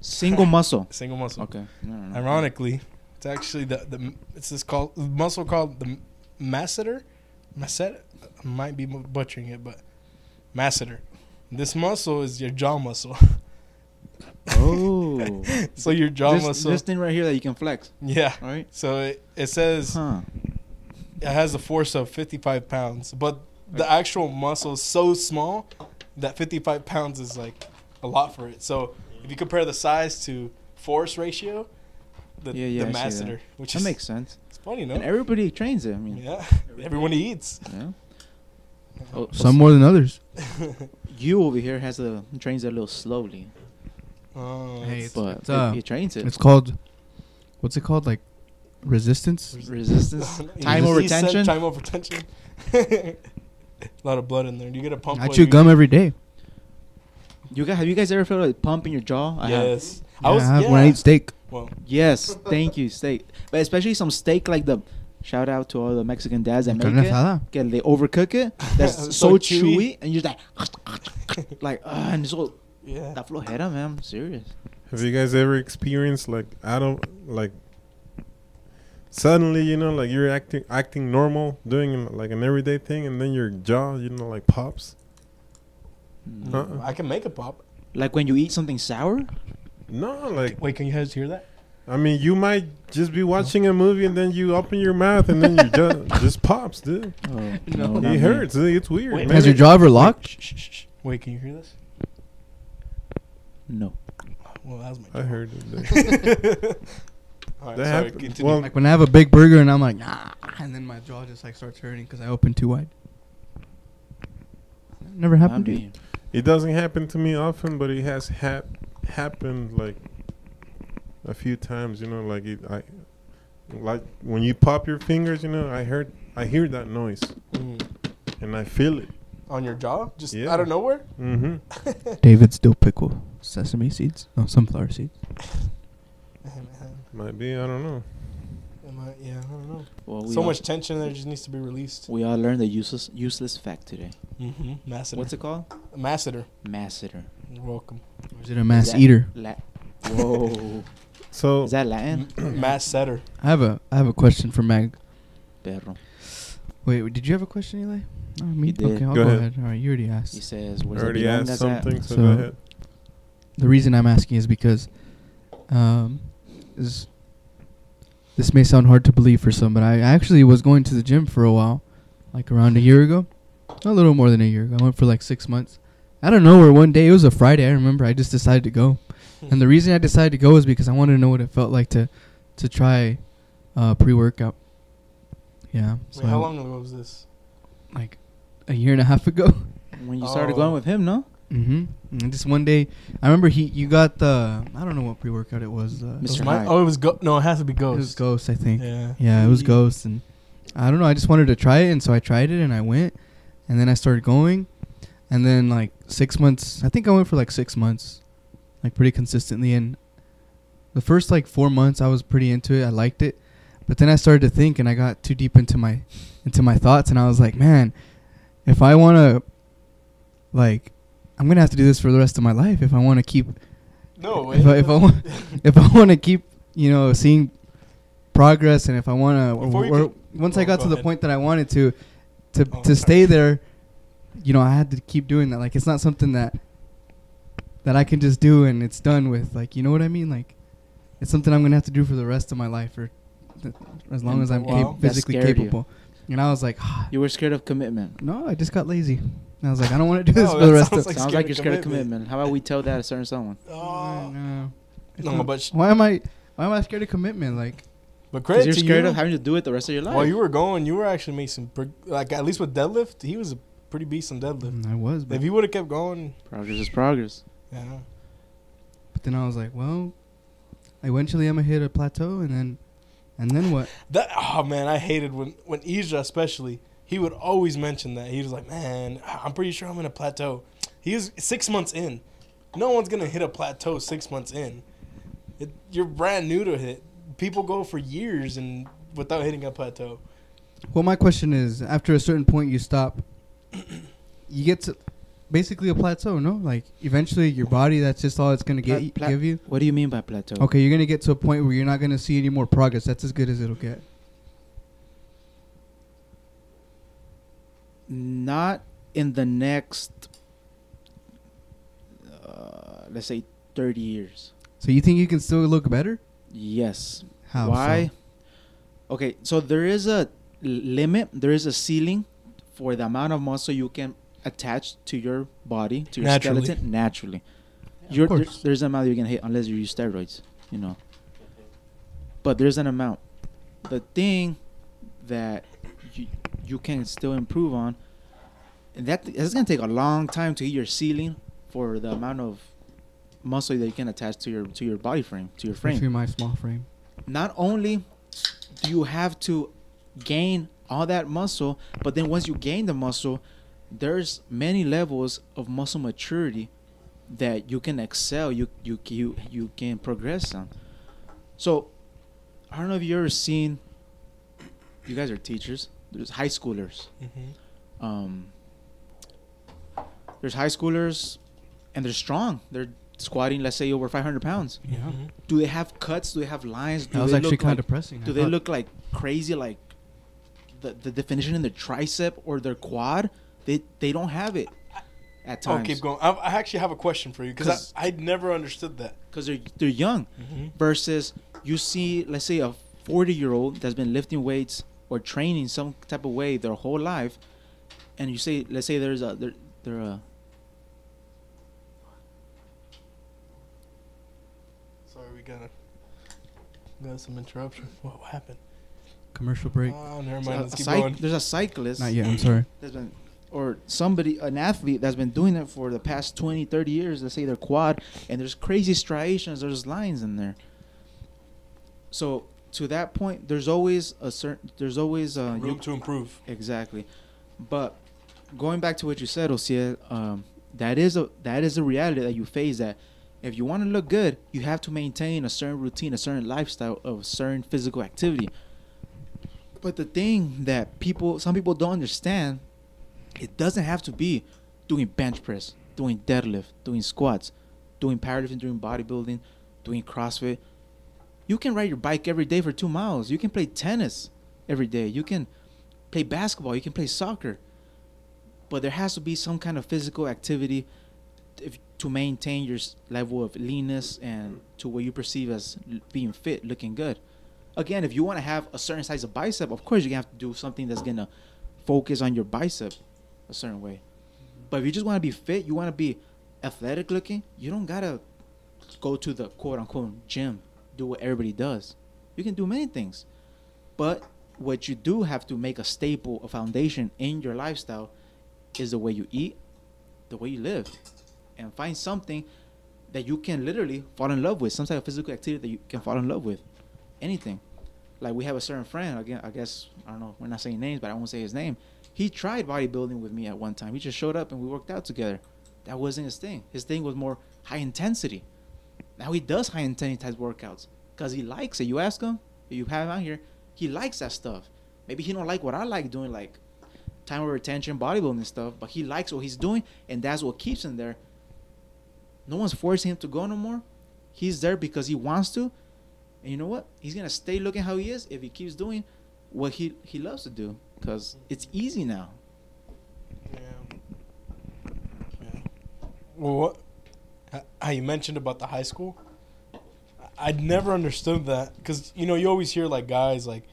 [0.00, 0.86] Single muscle.
[0.90, 1.42] single muscle.
[1.44, 1.64] Okay.
[1.82, 2.16] No, no, no.
[2.16, 2.80] Ironically,
[3.20, 5.98] it's actually the the it's this called muscle called the
[6.40, 7.02] masseter.
[7.58, 8.00] Masseter.
[8.22, 9.80] I might be butchering it, but
[10.56, 11.00] masseter.
[11.52, 13.18] This muscle is your jaw muscle.
[14.52, 15.42] Oh.
[15.74, 16.70] so your jaw this, muscle.
[16.70, 17.92] this thing right here that you can flex.
[18.00, 18.32] yeah.
[18.40, 18.66] Right.
[18.70, 20.22] So it, it says Huh.
[21.20, 25.68] it has a force of 55 pounds, but the actual muscle is so small
[26.16, 27.66] that 55 pounds is like
[28.02, 28.62] a lot for it.
[28.62, 31.66] So if you compare the size to force ratio,
[32.44, 33.06] the, Yeah, yeah, the I that.
[33.12, 34.38] masseter, which That is makes sense.
[34.48, 34.94] it's funny, no?
[34.94, 35.94] And everybody trains it.
[35.94, 36.44] I mean, Yeah,
[36.82, 37.60] everyone eats.
[37.72, 37.88] yeah.
[39.14, 40.20] Oh, Some more than others.
[41.18, 43.48] You over here has a trains it a little slowly,
[44.34, 46.26] Oh, Hey, it's- but it's, he- uh, he trains it.
[46.26, 46.78] It's called,
[47.60, 48.06] what's it called?
[48.06, 48.20] Like
[48.84, 49.54] resistance.
[49.68, 51.44] resistance, time over said tension.
[51.44, 52.22] Time over tension.
[52.72, 53.16] a
[54.04, 54.70] lot of blood in there.
[54.70, 55.20] Do you get a pump?
[55.20, 56.12] I chew gum every day.
[57.52, 59.36] You guys, have you guys ever felt a pump in your jaw?
[59.40, 59.66] I have.
[59.66, 60.02] Yes.
[60.22, 60.42] Yeah, I was.
[60.44, 60.70] have yeah.
[60.70, 61.32] when I eat steak.
[61.50, 63.24] Well, Yes, thank you, steak.
[63.50, 64.80] But especially some steak like the.
[65.22, 67.12] Shout out to all the Mexican dads that make it.
[67.12, 67.42] asada.
[67.52, 68.58] Que they overcook it.
[68.78, 69.62] That's so, So chewy.
[69.62, 69.98] chewy.
[70.00, 70.38] and you're like,
[71.62, 73.12] like, uh, and it's all yeah.
[73.12, 73.98] that flojera, man.
[73.98, 74.44] I'm serious.
[74.90, 77.52] Have you guys ever experienced like I don't like
[79.10, 83.32] suddenly you know like you're acting acting normal doing like an everyday thing and then
[83.32, 84.96] your jaw you know like pops?
[86.28, 86.54] Mm.
[86.54, 86.80] Uh-uh.
[86.82, 87.62] I can make a pop.
[87.94, 89.20] Like when you eat something sour.
[89.90, 91.46] No, like Wait, can you guys hear that?
[91.88, 95.28] I mean you might just be watching a movie and then you open your mouth
[95.28, 97.12] and then you jaw just pops, dude.
[97.28, 97.34] Oh,
[97.66, 97.86] No.
[97.94, 98.18] not It me.
[98.18, 98.54] hurts.
[98.54, 99.14] It's weird.
[99.14, 99.30] Wait.
[99.30, 100.28] Has your jaw ever locked?
[100.28, 100.84] Shh, shh, shh, shh.
[101.02, 101.74] Wait, can you hear this?
[103.68, 103.92] No.
[104.64, 105.20] Well, that was my.
[105.20, 106.76] I heard it.
[107.62, 108.20] All right, That sorry, happened.
[108.20, 108.50] continue.
[108.52, 111.00] Well, Like when I have a big burger and I'm like, nah, and then my
[111.00, 112.88] jaw just like starts hurting because I open too wide.
[115.14, 115.78] Never Not happened to you.
[115.78, 115.92] me.
[116.32, 118.66] It doesn't happen to me often, but it has hap-
[119.08, 119.96] happened like
[121.26, 122.00] a few times.
[122.00, 122.82] You know, like it, I
[123.72, 125.42] like when you pop your fingers.
[125.42, 127.20] You know, I heard, I hear that noise,
[127.52, 127.80] Mm.
[128.40, 129.08] and I feel it.
[129.48, 130.48] On your jaw, just Yeah.
[130.52, 131.02] out of nowhere.
[131.20, 132.12] Mm-hmm.
[132.22, 134.28] David still pickle sesame seeds.
[134.36, 135.18] No, sunflower seeds.
[137.12, 137.54] Might be.
[137.54, 138.02] I don't know.
[138.86, 139.84] Am I- yeah, I don't know.
[140.06, 142.08] Well, we So much tension there just needs to be released.
[142.08, 144.10] We all learned the useless useless fact today.
[144.40, 144.90] Mm-hmm.
[144.90, 145.16] Masseter.
[145.16, 145.64] What's it called?
[145.96, 146.44] Masseter.
[146.64, 147.24] Masseter.
[147.52, 148.00] You're welcome.
[148.36, 149.26] Or is it a mass Is that eater?
[149.34, 149.54] La-
[150.10, 150.84] Whoa.
[151.32, 152.26] So Is that Latin?
[152.60, 153.20] Mass setter.
[153.40, 154.96] I have a I have a question for Mag.
[155.62, 155.94] Perro.
[156.84, 157.98] Wait, did you have a question, Eli?
[158.40, 158.68] No, me.
[158.68, 158.90] He did.
[158.96, 159.38] Okay, I'll Go go, ahead.
[159.38, 159.54] ahead.
[159.58, 160.34] All right, you already asked.
[160.34, 162.56] He says, I "Where's already the asked at?" something, so, So- go ahead.
[163.58, 164.88] The reason I'm asking is because,
[165.68, 166.18] um,
[166.76, 167.06] is
[168.36, 171.02] this may sound hard to believe for some, but I actually was going to the
[171.02, 171.80] gym for a while,
[172.32, 173.26] like around a year ago,
[173.84, 174.78] a little more than a year ago.
[174.80, 175.78] I went for like six months.
[176.22, 177.66] I don't know where one day it was a Friday.
[177.66, 178.98] I remember I just decided to go,
[179.50, 181.50] and the reason I decided to go is because I wanted to know what it
[181.50, 182.08] felt like to,
[182.56, 183.18] to try,
[183.76, 184.54] uh, pre-workout.
[185.72, 185.96] Yeah.
[186.16, 187.26] Wait, how long ago was this?
[187.94, 188.18] Like,
[188.68, 189.52] a year and a half ago.
[190.06, 190.56] When you started Oh.
[190.56, 191.26] going with him, no?
[191.52, 191.84] Mm-hmm.
[192.22, 192.88] And just one day,
[193.20, 196.02] I remember he you got the I don't know what pre workout it was.
[196.02, 196.40] Uh, Mr.
[196.40, 196.68] it My- Hyde.
[196.68, 197.18] oh, it was go.
[197.20, 198.46] No, it has to be ghost it was Ghost.
[198.46, 198.82] Ghost, I think.
[198.82, 199.14] Yeah.
[199.18, 200.22] Yeah, it was Ghost, and
[200.74, 201.04] I don't know.
[201.04, 203.14] I just wanted to try it, and so I tried it, and I went,
[203.68, 204.68] and then I started going,
[205.30, 206.82] and then like six months.
[206.84, 208.22] I think I went for like six months,
[208.82, 209.72] like pretty consistently.
[209.74, 209.96] And
[210.94, 212.84] the first like four months, I was pretty into it.
[212.84, 213.38] I liked it,
[213.88, 216.02] but then I started to think, and I got too deep into my
[216.44, 217.92] into my thoughts, and I was like, man,
[218.66, 219.42] if I want to,
[220.52, 220.92] like,
[221.38, 223.18] I'm gonna have to do this for the rest of my life if I want
[223.18, 223.46] to keep
[224.18, 224.52] No.
[224.52, 225.16] if I, if I want
[225.64, 226.42] if I want to keep
[226.74, 227.50] you know seeing
[228.32, 229.56] progress and if I want to
[230.32, 231.02] once oh, I got go to the ahead.
[231.04, 231.92] point that I wanted to
[232.54, 233.60] to Oh, to stay there
[234.42, 236.54] you know I had to keep doing that like it's not something that
[237.84, 240.28] that I can just do and it's done with like you know what I mean
[240.30, 240.54] like
[241.20, 243.10] it's something I'm gonna have to do for the rest of my life or
[243.62, 243.74] th-
[244.10, 244.92] as long And as I'm wow.
[244.92, 245.64] cap- physically scared you.
[245.64, 245.88] capable
[246.28, 247.08] and I was like ah.
[247.10, 248.22] You were scared of commitment.
[248.22, 249.32] no I just got lazy and
[249.64, 251.18] I was like I don't want to do this for the rest sounds of Like
[251.18, 252.08] Sounds like you're scared of commitment.
[252.10, 252.28] commitment.
[252.28, 253.56] How about we tell that to certain someone?
[253.68, 254.30] Oh.
[254.32, 254.72] no
[255.16, 256.20] It's No, but sh- why am I
[256.56, 257.56] why am I scared of commitment?
[257.56, 257.82] Like
[258.32, 259.10] But Because credit you're to scared you.
[259.10, 260.14] of having to do it the rest of your life.
[260.14, 263.36] While you were going, you were actually making some like at least with deadlift, he
[263.36, 263.58] was a
[263.90, 264.82] pretty beast on deadlift.
[264.82, 267.44] Mm, I was, but, If he would have kept going, progress is progress.
[267.72, 267.98] yeah.
[269.12, 270.12] but then I was like, well,
[271.02, 272.78] eventually I'm gonna hit a plateau, and then,
[273.38, 273.88] and then what?
[274.10, 276.80] That oh man, I hated when when Isra especially.
[277.04, 280.10] He would always mention that he was like, "Man, I'm pretty sure I'm in a
[280.10, 280.62] plateau."
[281.00, 282.20] He was six months in.
[282.76, 284.84] No one's gonna hit a plateau six months in.
[285.58, 287.02] It, you're brand new to it.
[287.36, 290.20] People go for years and without hitting a plateau.
[290.94, 293.20] Well, my question is, after a certain point, you stop.
[294.52, 294.96] You get to
[295.48, 296.54] basically a plateau, no?
[296.62, 299.60] Like eventually, your body that's just all it's gonna Pla- get pla- give you.
[299.66, 300.56] What do you mean by plateau?
[300.64, 303.04] Okay, you're gonna get to a point where you're not gonna see any more progress.
[303.04, 304.02] That's as good as it'll get.
[308.08, 308.82] Not
[309.14, 310.28] in the next,
[312.44, 313.44] uh, let's say,
[313.76, 314.52] 30 years.
[314.80, 316.18] So you think you can still look better?
[316.50, 317.24] Yes.
[317.50, 317.66] How?
[317.66, 317.70] so?
[317.70, 318.10] Why?
[319.10, 320.28] Okay, so there is a
[320.62, 322.24] limit, there is a ceiling
[322.80, 324.14] for the amount of muscle you can
[324.46, 326.64] attach to your body, to your Naturally.
[326.64, 327.42] skeleton naturally.
[328.08, 330.40] You're, there- there's an amount you can hit unless you use steroids,
[330.70, 330.96] you know.
[332.42, 333.20] But there's an amount.
[333.90, 334.56] The thing
[335.28, 335.64] that
[336.14, 336.26] you,
[336.66, 337.96] you can still improve on,
[338.96, 341.36] and that it's gonna take a long time to hit your ceiling
[341.68, 342.60] for the amount of
[343.42, 346.08] muscle that you can attach to your to your body frame, to your frame Especially
[346.08, 346.86] my small frame.
[347.26, 348.02] not only
[348.82, 349.70] do you have to
[350.24, 353.40] gain all that muscle, but then once you gain the muscle,
[353.90, 356.68] there's many levels of muscle maturity
[357.38, 360.68] that you can excel, you you you you can progress on.
[361.56, 361.88] So,
[362.70, 363.78] I don't know if you ever seen.
[365.06, 365.88] You guys are teachers.
[366.12, 367.08] There's high schoolers.
[367.22, 368.04] Mm-hmm.
[368.04, 368.52] Um,
[370.40, 371.38] there's high schoolers,
[371.94, 372.60] and they're strong.
[372.72, 374.80] They're squatting, let's say, over 500 pounds.
[374.84, 374.98] Yeah.
[375.46, 376.32] Do they have cuts?
[376.32, 377.06] Do they have lines?
[377.06, 378.22] Do That was they actually look kind like of depressing.
[378.22, 378.50] I do they thought.
[378.50, 379.76] look like crazy like
[380.80, 383.30] the the definition in their tricep or their quad
[383.66, 384.68] they they don't have it
[385.44, 386.18] at Oh, times keep going.
[386.20, 389.14] I, I actually have a question for you 'Cause- because I I'd never understood that.
[389.30, 390.66] because they're they're young Mm-hmm.
[390.78, 391.32] versus
[391.64, 392.72] you see let's say a
[393.04, 396.98] 40 year old that's been lifting weights or training some type of way their whole
[397.00, 397.38] life
[398.18, 400.20] and you say let's say there's a there there a
[405.12, 405.70] Sorry, we got a
[407.06, 407.88] got some interruption.
[408.02, 408.58] What, what happened?
[409.40, 409.94] Commercial break.
[409.94, 410.60] Oh, never mind.
[410.62, 411.16] Let's keep cyc- going.
[411.18, 412.26] there's a cyclist Not yet.
[412.26, 412.64] I'm sorry.
[412.80, 413.10] that's been
[413.50, 417.34] or somebody an athlete that's been doing it for the past 20 30 years let's
[417.34, 420.54] say their quad and there's crazy striations there's lines in there
[422.12, 426.40] so to that point there's always a certain there's always uh Room you, to improve.
[426.46, 427.04] exactly
[427.58, 427.96] but
[428.56, 432.20] going back to what you said Osiel, um that is a that is a reality
[432.20, 432.96] that you face that
[433.42, 436.46] if you want to look good you have to maintain a certain routine a certain
[436.46, 438.48] lifestyle of certain physical activity
[439.80, 442.60] but the thing that people some people don't understand
[443.38, 444.44] it doesn't have to be
[444.88, 447.52] doing bench press, doing deadlift, doing squats,
[448.00, 449.38] doing powerlifting, doing bodybuilding,
[449.84, 450.58] doing CrossFit.
[451.46, 453.30] You can ride your bike every day for two miles.
[453.30, 454.30] You can play tennis
[454.68, 455.06] every day.
[455.06, 455.46] You can
[456.10, 456.74] play basketball.
[456.74, 457.58] You can play soccer.
[458.68, 460.86] But there has to be some kind of physical activity
[461.60, 465.76] if, to maintain your level of leanness and to what you perceive as
[466.12, 467.18] being fit, looking good.
[467.76, 470.16] Again, if you want to have a certain size of bicep, of course you're gonna
[470.16, 471.28] have to do something that's gonna
[471.86, 472.92] focus on your bicep
[473.48, 474.00] a certain way.
[474.68, 476.18] But if you just want to be fit, you want to be
[476.62, 478.20] athletic looking, you don't gotta
[479.00, 480.60] go to the quote unquote gym,
[480.96, 481.96] do what everybody does.
[482.36, 483.24] You can do many things.
[483.96, 484.22] But
[484.58, 488.10] what you do have to make a staple, a foundation in your lifestyle
[488.78, 489.56] is the way you eat,
[490.28, 490.86] the way you live.
[491.58, 492.44] And find something
[493.12, 495.78] that you can literally fall in love with, some type of physical activity that you
[495.88, 496.60] can fall in love with.
[497.20, 497.60] Anything.
[498.20, 500.78] Like we have a certain friend, again, I guess I don't know, we're not saying
[500.78, 501.76] names, but I won't say his name.
[502.12, 503.94] He tried bodybuilding with me at one time.
[503.94, 505.40] He just showed up and we worked out together.
[505.84, 506.64] That wasn't his thing.
[506.70, 508.44] His thing was more high intensity.
[509.18, 511.84] Now he does high intensity type workouts because he likes it.
[511.84, 513.40] You ask him, you have him out here,
[513.74, 514.68] he likes that stuff.
[515.08, 516.52] Maybe he don't like what I like doing, like
[517.26, 520.84] time under tension, bodybuilding stuff, but he likes what he's doing, and that's what keeps
[520.84, 521.16] him there.
[522.46, 523.82] No one's forcing him to go no more.
[524.32, 525.70] He's there because he wants to,
[526.42, 526.86] and you know what?
[527.00, 529.04] He's gonna stay looking how he is if he keeps doing
[529.50, 532.30] what he he loves to do because it's easy now.
[533.52, 533.60] Yeah.
[535.42, 535.60] yeah.
[536.36, 536.76] Well, what?
[537.82, 539.16] How you mentioned about the high school?
[540.38, 543.64] I'd never understood that because you know you always hear like guys like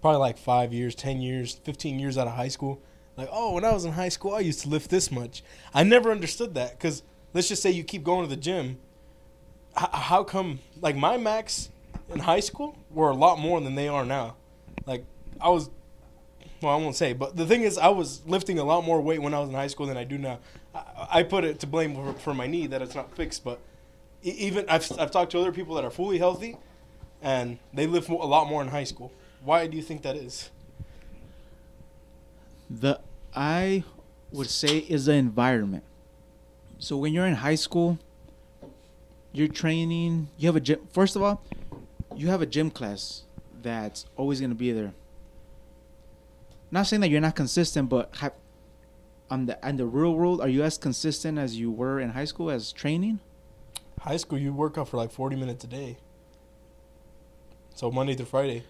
[0.00, 2.80] probably like five years, ten years, fifteen years out of high school,
[3.16, 5.42] like oh when I was in high school I used to lift this much.
[5.72, 7.02] I never understood that because
[7.32, 8.78] let's just say you keep going to the gym.
[9.78, 11.70] H- how come like my max
[12.10, 14.36] in high school were a lot more than they are now.
[14.86, 15.04] Like
[15.40, 15.70] I was,
[16.60, 19.20] well, I won't say, but the thing is, I was lifting a lot more weight
[19.20, 20.38] when I was in high school than I do now.
[20.74, 23.58] I, I put it to blame for, for my knee that it's not fixed, but
[24.22, 26.56] even I've I've talked to other people that are fully healthy,
[27.20, 29.12] and they lift a lot more in high school.
[29.44, 30.50] Why do you think that is?
[32.70, 33.00] The
[33.34, 33.84] I
[34.30, 35.84] would say is the environment.
[36.78, 37.98] So when you're in high school,
[39.32, 40.28] you're training.
[40.38, 40.80] You have a gym.
[40.92, 41.42] First of all,
[42.18, 43.22] you have a gym class
[43.62, 44.92] that's always gonna be there.
[46.70, 48.32] Not saying that you're not consistent, but have,
[49.30, 52.24] on the in the real world, are you as consistent as you were in high
[52.24, 53.20] school as training?
[54.00, 55.98] High school, you work out for like forty minutes a day.
[57.74, 58.64] So Monday through Friday.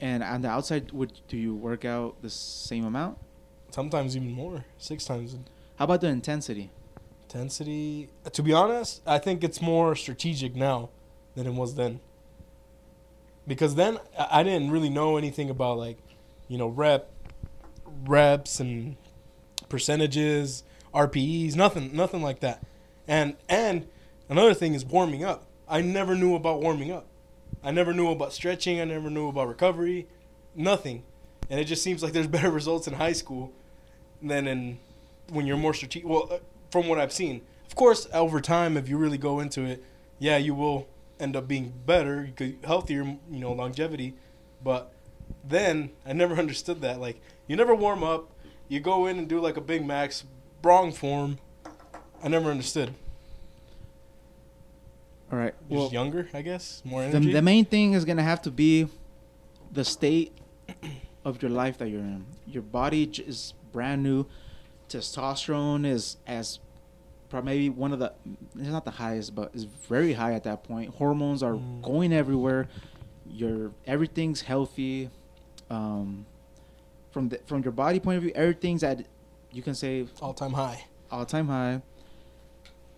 [0.00, 3.18] And on the outside, would do you work out the same amount?
[3.70, 5.36] Sometimes even more, six times
[5.76, 6.70] How about the intensity?
[7.22, 8.08] intensity.
[8.32, 10.90] To be honest, I think it's more strategic now
[11.34, 12.00] than it was then.
[13.46, 15.98] Because then I didn't really know anything about like,
[16.48, 17.10] you know, rep,
[18.06, 18.96] reps and
[19.68, 20.64] percentages,
[20.94, 22.64] RPEs, nothing, nothing like that.
[23.06, 23.86] And and
[24.28, 25.46] another thing is warming up.
[25.68, 27.06] I never knew about warming up.
[27.62, 28.80] I never knew about stretching.
[28.80, 30.06] I never knew about recovery.
[30.54, 31.02] Nothing.
[31.50, 33.52] And it just seems like there's better results in high school
[34.22, 34.78] than in
[35.30, 36.08] when you're more strategic.
[36.08, 36.38] Well, uh,
[36.70, 39.82] from what I've seen, of course, over time, if you really go into it,
[40.18, 40.86] yeah, you will
[41.20, 42.30] end up being better,
[42.64, 44.14] healthier, you know, longevity.
[44.62, 44.92] But
[45.46, 47.00] then I never understood that.
[47.00, 48.30] Like, you never warm up.
[48.68, 50.24] You go in and do like a Big Max,
[50.62, 51.38] wrong form.
[52.22, 52.94] I never understood.
[55.30, 55.54] All right.
[55.68, 56.82] You're Well, just younger, I guess.
[56.84, 57.26] More energy.
[57.26, 58.88] the the main thing is gonna have to be
[59.72, 60.32] the state
[61.24, 62.24] of your life that you're in.
[62.46, 64.26] Your body is brand new.
[64.88, 66.58] Testosterone is as
[67.42, 68.12] maybe one of the
[68.56, 70.94] it's not the highest, but it's very high at that point.
[70.94, 71.82] Hormones are Mm.
[71.82, 72.68] going everywhere.
[73.30, 75.10] Your everything's healthy.
[75.70, 76.26] Um,
[77.10, 79.04] from the from your body point of view, everything's at
[79.50, 80.84] you can say All time high.
[81.10, 81.82] all time high.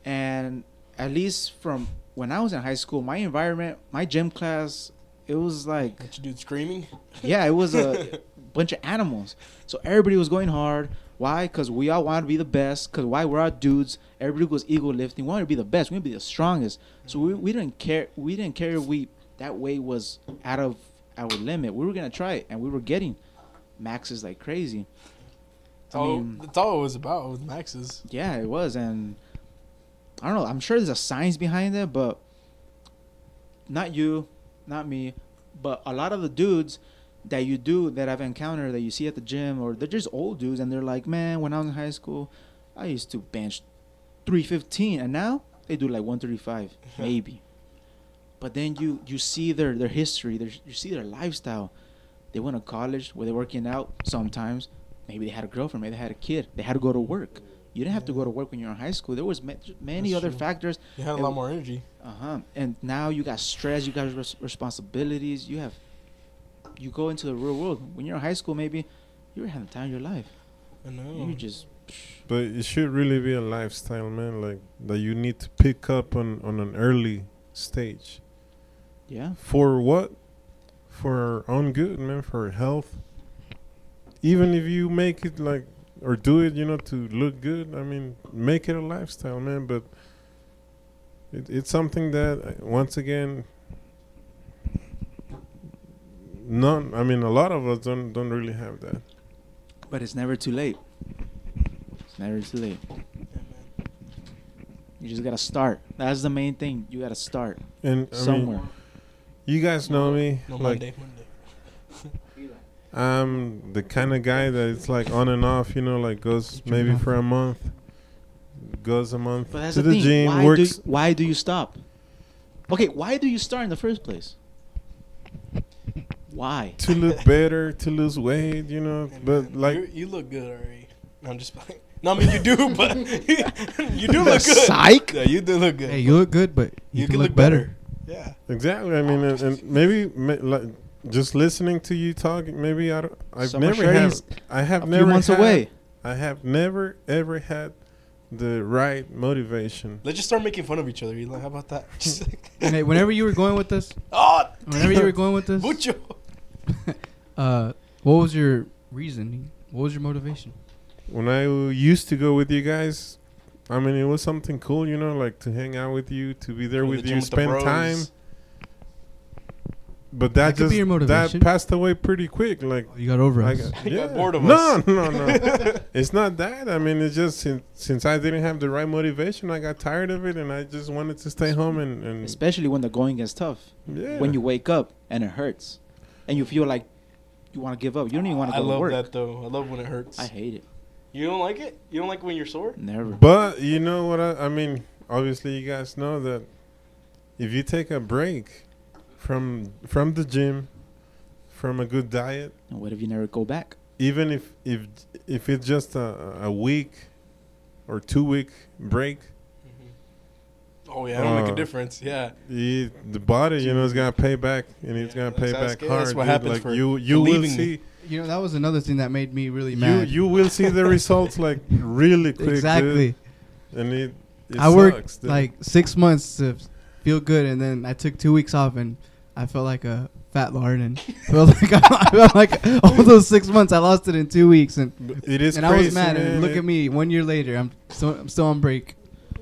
[0.05, 0.65] And
[0.99, 4.93] at least from when I was in high school, my environment, my gym class,
[5.27, 6.87] it was like, What you do screaming?
[7.23, 8.21] yeah, it was a
[8.53, 9.37] bunch of animals.
[9.67, 10.89] So everybody was going hard.
[11.19, 11.45] Why?
[11.47, 12.91] Because we all wanted to be the best.
[12.91, 13.25] Because why?
[13.25, 13.99] We're all dudes.
[14.21, 15.25] Everybody was ego lifting.
[15.25, 15.91] We wanted to be the best.
[15.91, 16.79] We wanted to be the strongest.
[17.07, 18.09] So we, we didn't care.
[18.17, 19.09] We didn't care if we
[19.39, 20.77] that way was out of
[21.17, 21.75] our limit.
[21.75, 23.17] We were gonna try it, and we were getting
[23.79, 24.87] maxes like crazy.
[25.85, 28.03] That's I all, mean- that's all it was about with Max's.
[28.11, 29.15] Yeah, it was, and
[30.23, 30.45] I don't know.
[30.47, 32.19] I'm sure there's a science behind it, but
[33.69, 34.27] not you,
[34.67, 35.15] not me,
[35.63, 36.79] but a lot of the dudes
[37.29, 40.09] that you do that I've encountered that you see at the gym, or they're just
[40.13, 42.31] old dudes, and they're like, man, when I was in high school,
[42.77, 43.63] I used to bench
[44.27, 47.43] 315, and now they do like 135, maybe.
[48.39, 51.73] But then you you see their their history, their, you see their lifestyle.
[52.33, 54.69] They went to college where they're working out sometimes.
[55.09, 56.49] Maybe they had a girlfriend, maybe they had a kid.
[56.55, 57.41] They had to go to work.
[57.73, 59.15] You didn't have to go to work when you're in high school.
[59.15, 60.39] There was ma- many That's other true.
[60.39, 60.79] factors.
[60.97, 61.83] You had a lot more energy.
[62.03, 62.39] Uh huh.
[62.55, 63.87] And now you got stress.
[63.87, 65.49] You got res- responsibilities.
[65.49, 65.73] You have.
[66.79, 67.97] You go into the real world.
[67.97, 68.87] When you're in high school, maybe
[69.35, 70.27] you were having the time of your life.
[70.87, 71.27] I know.
[71.27, 71.67] You just.
[72.29, 74.41] But it should really be a lifestyle, man.
[74.41, 78.21] Like that you need to pick up on on an early stage.
[79.09, 79.35] Yeah.
[79.39, 80.13] For what?
[80.89, 82.23] For our own good, man.
[82.23, 82.97] For our health.
[84.23, 85.67] Even if you make it like
[86.01, 87.75] or do it, you know, to look good.
[87.75, 89.67] I mean, make it a lifestyle, man.
[89.67, 89.85] But
[91.33, 93.45] it, it's something that uh, once again,
[96.47, 96.95] none.
[96.95, 99.03] I mean, a lot of us don't don't really have that.
[99.91, 100.77] But it's never too late.
[102.01, 102.79] It's never too late.
[105.01, 105.81] You just gotta start.
[105.97, 106.87] That's the main thing.
[106.91, 108.59] You gotta start And I somewhere.
[108.59, 108.69] mean,
[109.45, 110.41] you guys know me.
[110.49, 110.95] No, like Monday.
[110.99, 112.51] Monday.
[112.93, 116.63] I'm the kind of guy that it's like on and off, you know, like goes
[116.65, 117.71] maybe for a month,
[118.83, 120.03] goes a month but that's to the, the, thing.
[120.03, 120.81] gym, why do works.
[120.85, 121.77] why do you stop?
[122.73, 124.37] Okay, why do you start in the first place?
[126.37, 126.75] Why?
[126.79, 129.07] to look better, to lose weight, you know.
[129.09, 130.87] Hey, But man, like, you, you look good already.
[131.23, 131.81] No, I'm just playing.
[132.03, 132.95] No, I mean you do, but
[133.95, 134.67] you do look good.
[134.69, 135.13] psych?
[135.15, 135.91] Yeah, you do look good.
[135.91, 137.77] Hey, you look good, but you, You can can look, look better.
[138.07, 138.35] Yeah.
[138.49, 138.95] exactly.
[138.97, 140.63] I mean, and, and maybe like
[141.09, 143.19] just listening to you talk, maybe I don't.
[143.33, 144.13] I've Summer never had.
[144.51, 145.71] I have A never few months had, away.
[146.05, 147.73] I have never ever had
[148.31, 150.01] the right motivation.
[150.05, 151.15] Let's just start making fun of each other.
[151.17, 151.39] Eli.
[151.41, 151.87] How about that?
[152.61, 153.93] And hey, whenever you were going with this.
[154.13, 155.63] oh, whenever you were going with this.
[155.63, 155.95] mucho.
[157.37, 159.51] uh, what was your reason?
[159.71, 160.53] What was your motivation?
[161.09, 163.19] when I used to go with you guys,
[163.71, 166.53] I mean, it was something cool, you know, like to hang out with you, to
[166.53, 167.97] be there Go with the you, gym with spend time,
[170.13, 172.63] but That that, just be your that passed away pretty quick.
[172.63, 173.71] Like You got over I us.
[173.71, 174.07] got, You yeah.
[174.07, 174.87] got bored of no, us.
[174.87, 175.75] no, no.
[175.93, 176.69] it's not that.
[176.69, 180.11] I mean, it's just since, since I didn't have the right motivation, I got tired
[180.11, 183.17] of it, and I just wanted to stay home and, and Especially when the going
[183.19, 183.59] gets tough.
[183.87, 184.19] yeah.
[184.19, 185.81] When you wake up and it hurts,
[186.29, 186.85] and you feel like
[187.53, 188.07] you want to give up.
[188.09, 188.93] You don't even want to I go to love work.
[188.93, 189.45] that though.
[189.45, 190.19] I love when it hurts.
[190.19, 190.65] I hate it.
[191.13, 191.79] you don't like it?
[191.91, 192.75] You don't like when you're sore?
[192.77, 193.05] Never.
[193.13, 194.21] But you know what?
[194.21, 196.43] I, I mean, obviously, you guys know that
[197.39, 198.65] if you take a break
[199.17, 200.69] from from the gym,
[201.49, 203.77] from a good diet, And what if you never go back?
[203.99, 204.87] even if if
[205.27, 206.93] if it's just a, a week
[207.89, 209.19] or two week break,
[210.99, 212.01] Oh yeah, it'll make Uh, a difference.
[212.03, 212.31] Yeah.
[212.49, 215.73] you, the body, you know, is gonna pay back, and it's Yeah, gonna pay that's-
[215.73, 216.17] back that's hard.
[216.17, 216.31] what dude.
[216.33, 217.57] happens like for- you, you will leaving me.
[217.57, 220.09] see, You know, that was another thing that made me really mad.
[220.09, 222.55] you will see the results like really quick, dude.
[222.55, 223.15] exactly.
[223.77, 224.15] and it.
[224.49, 225.29] it I worked dude.
[225.29, 226.57] like six months to
[227.05, 228.97] feel good, and then I took two weeks off, and
[229.37, 233.49] I felt like a fat lard, and felt like I, felt like all those six
[233.49, 234.93] months I lost it in two weeks, and
[235.27, 235.83] it is and crazy.
[235.83, 236.17] I was mad.
[236.17, 236.27] man.
[236.27, 238.95] And look It- at me, one year later, I'm still I'm still on break.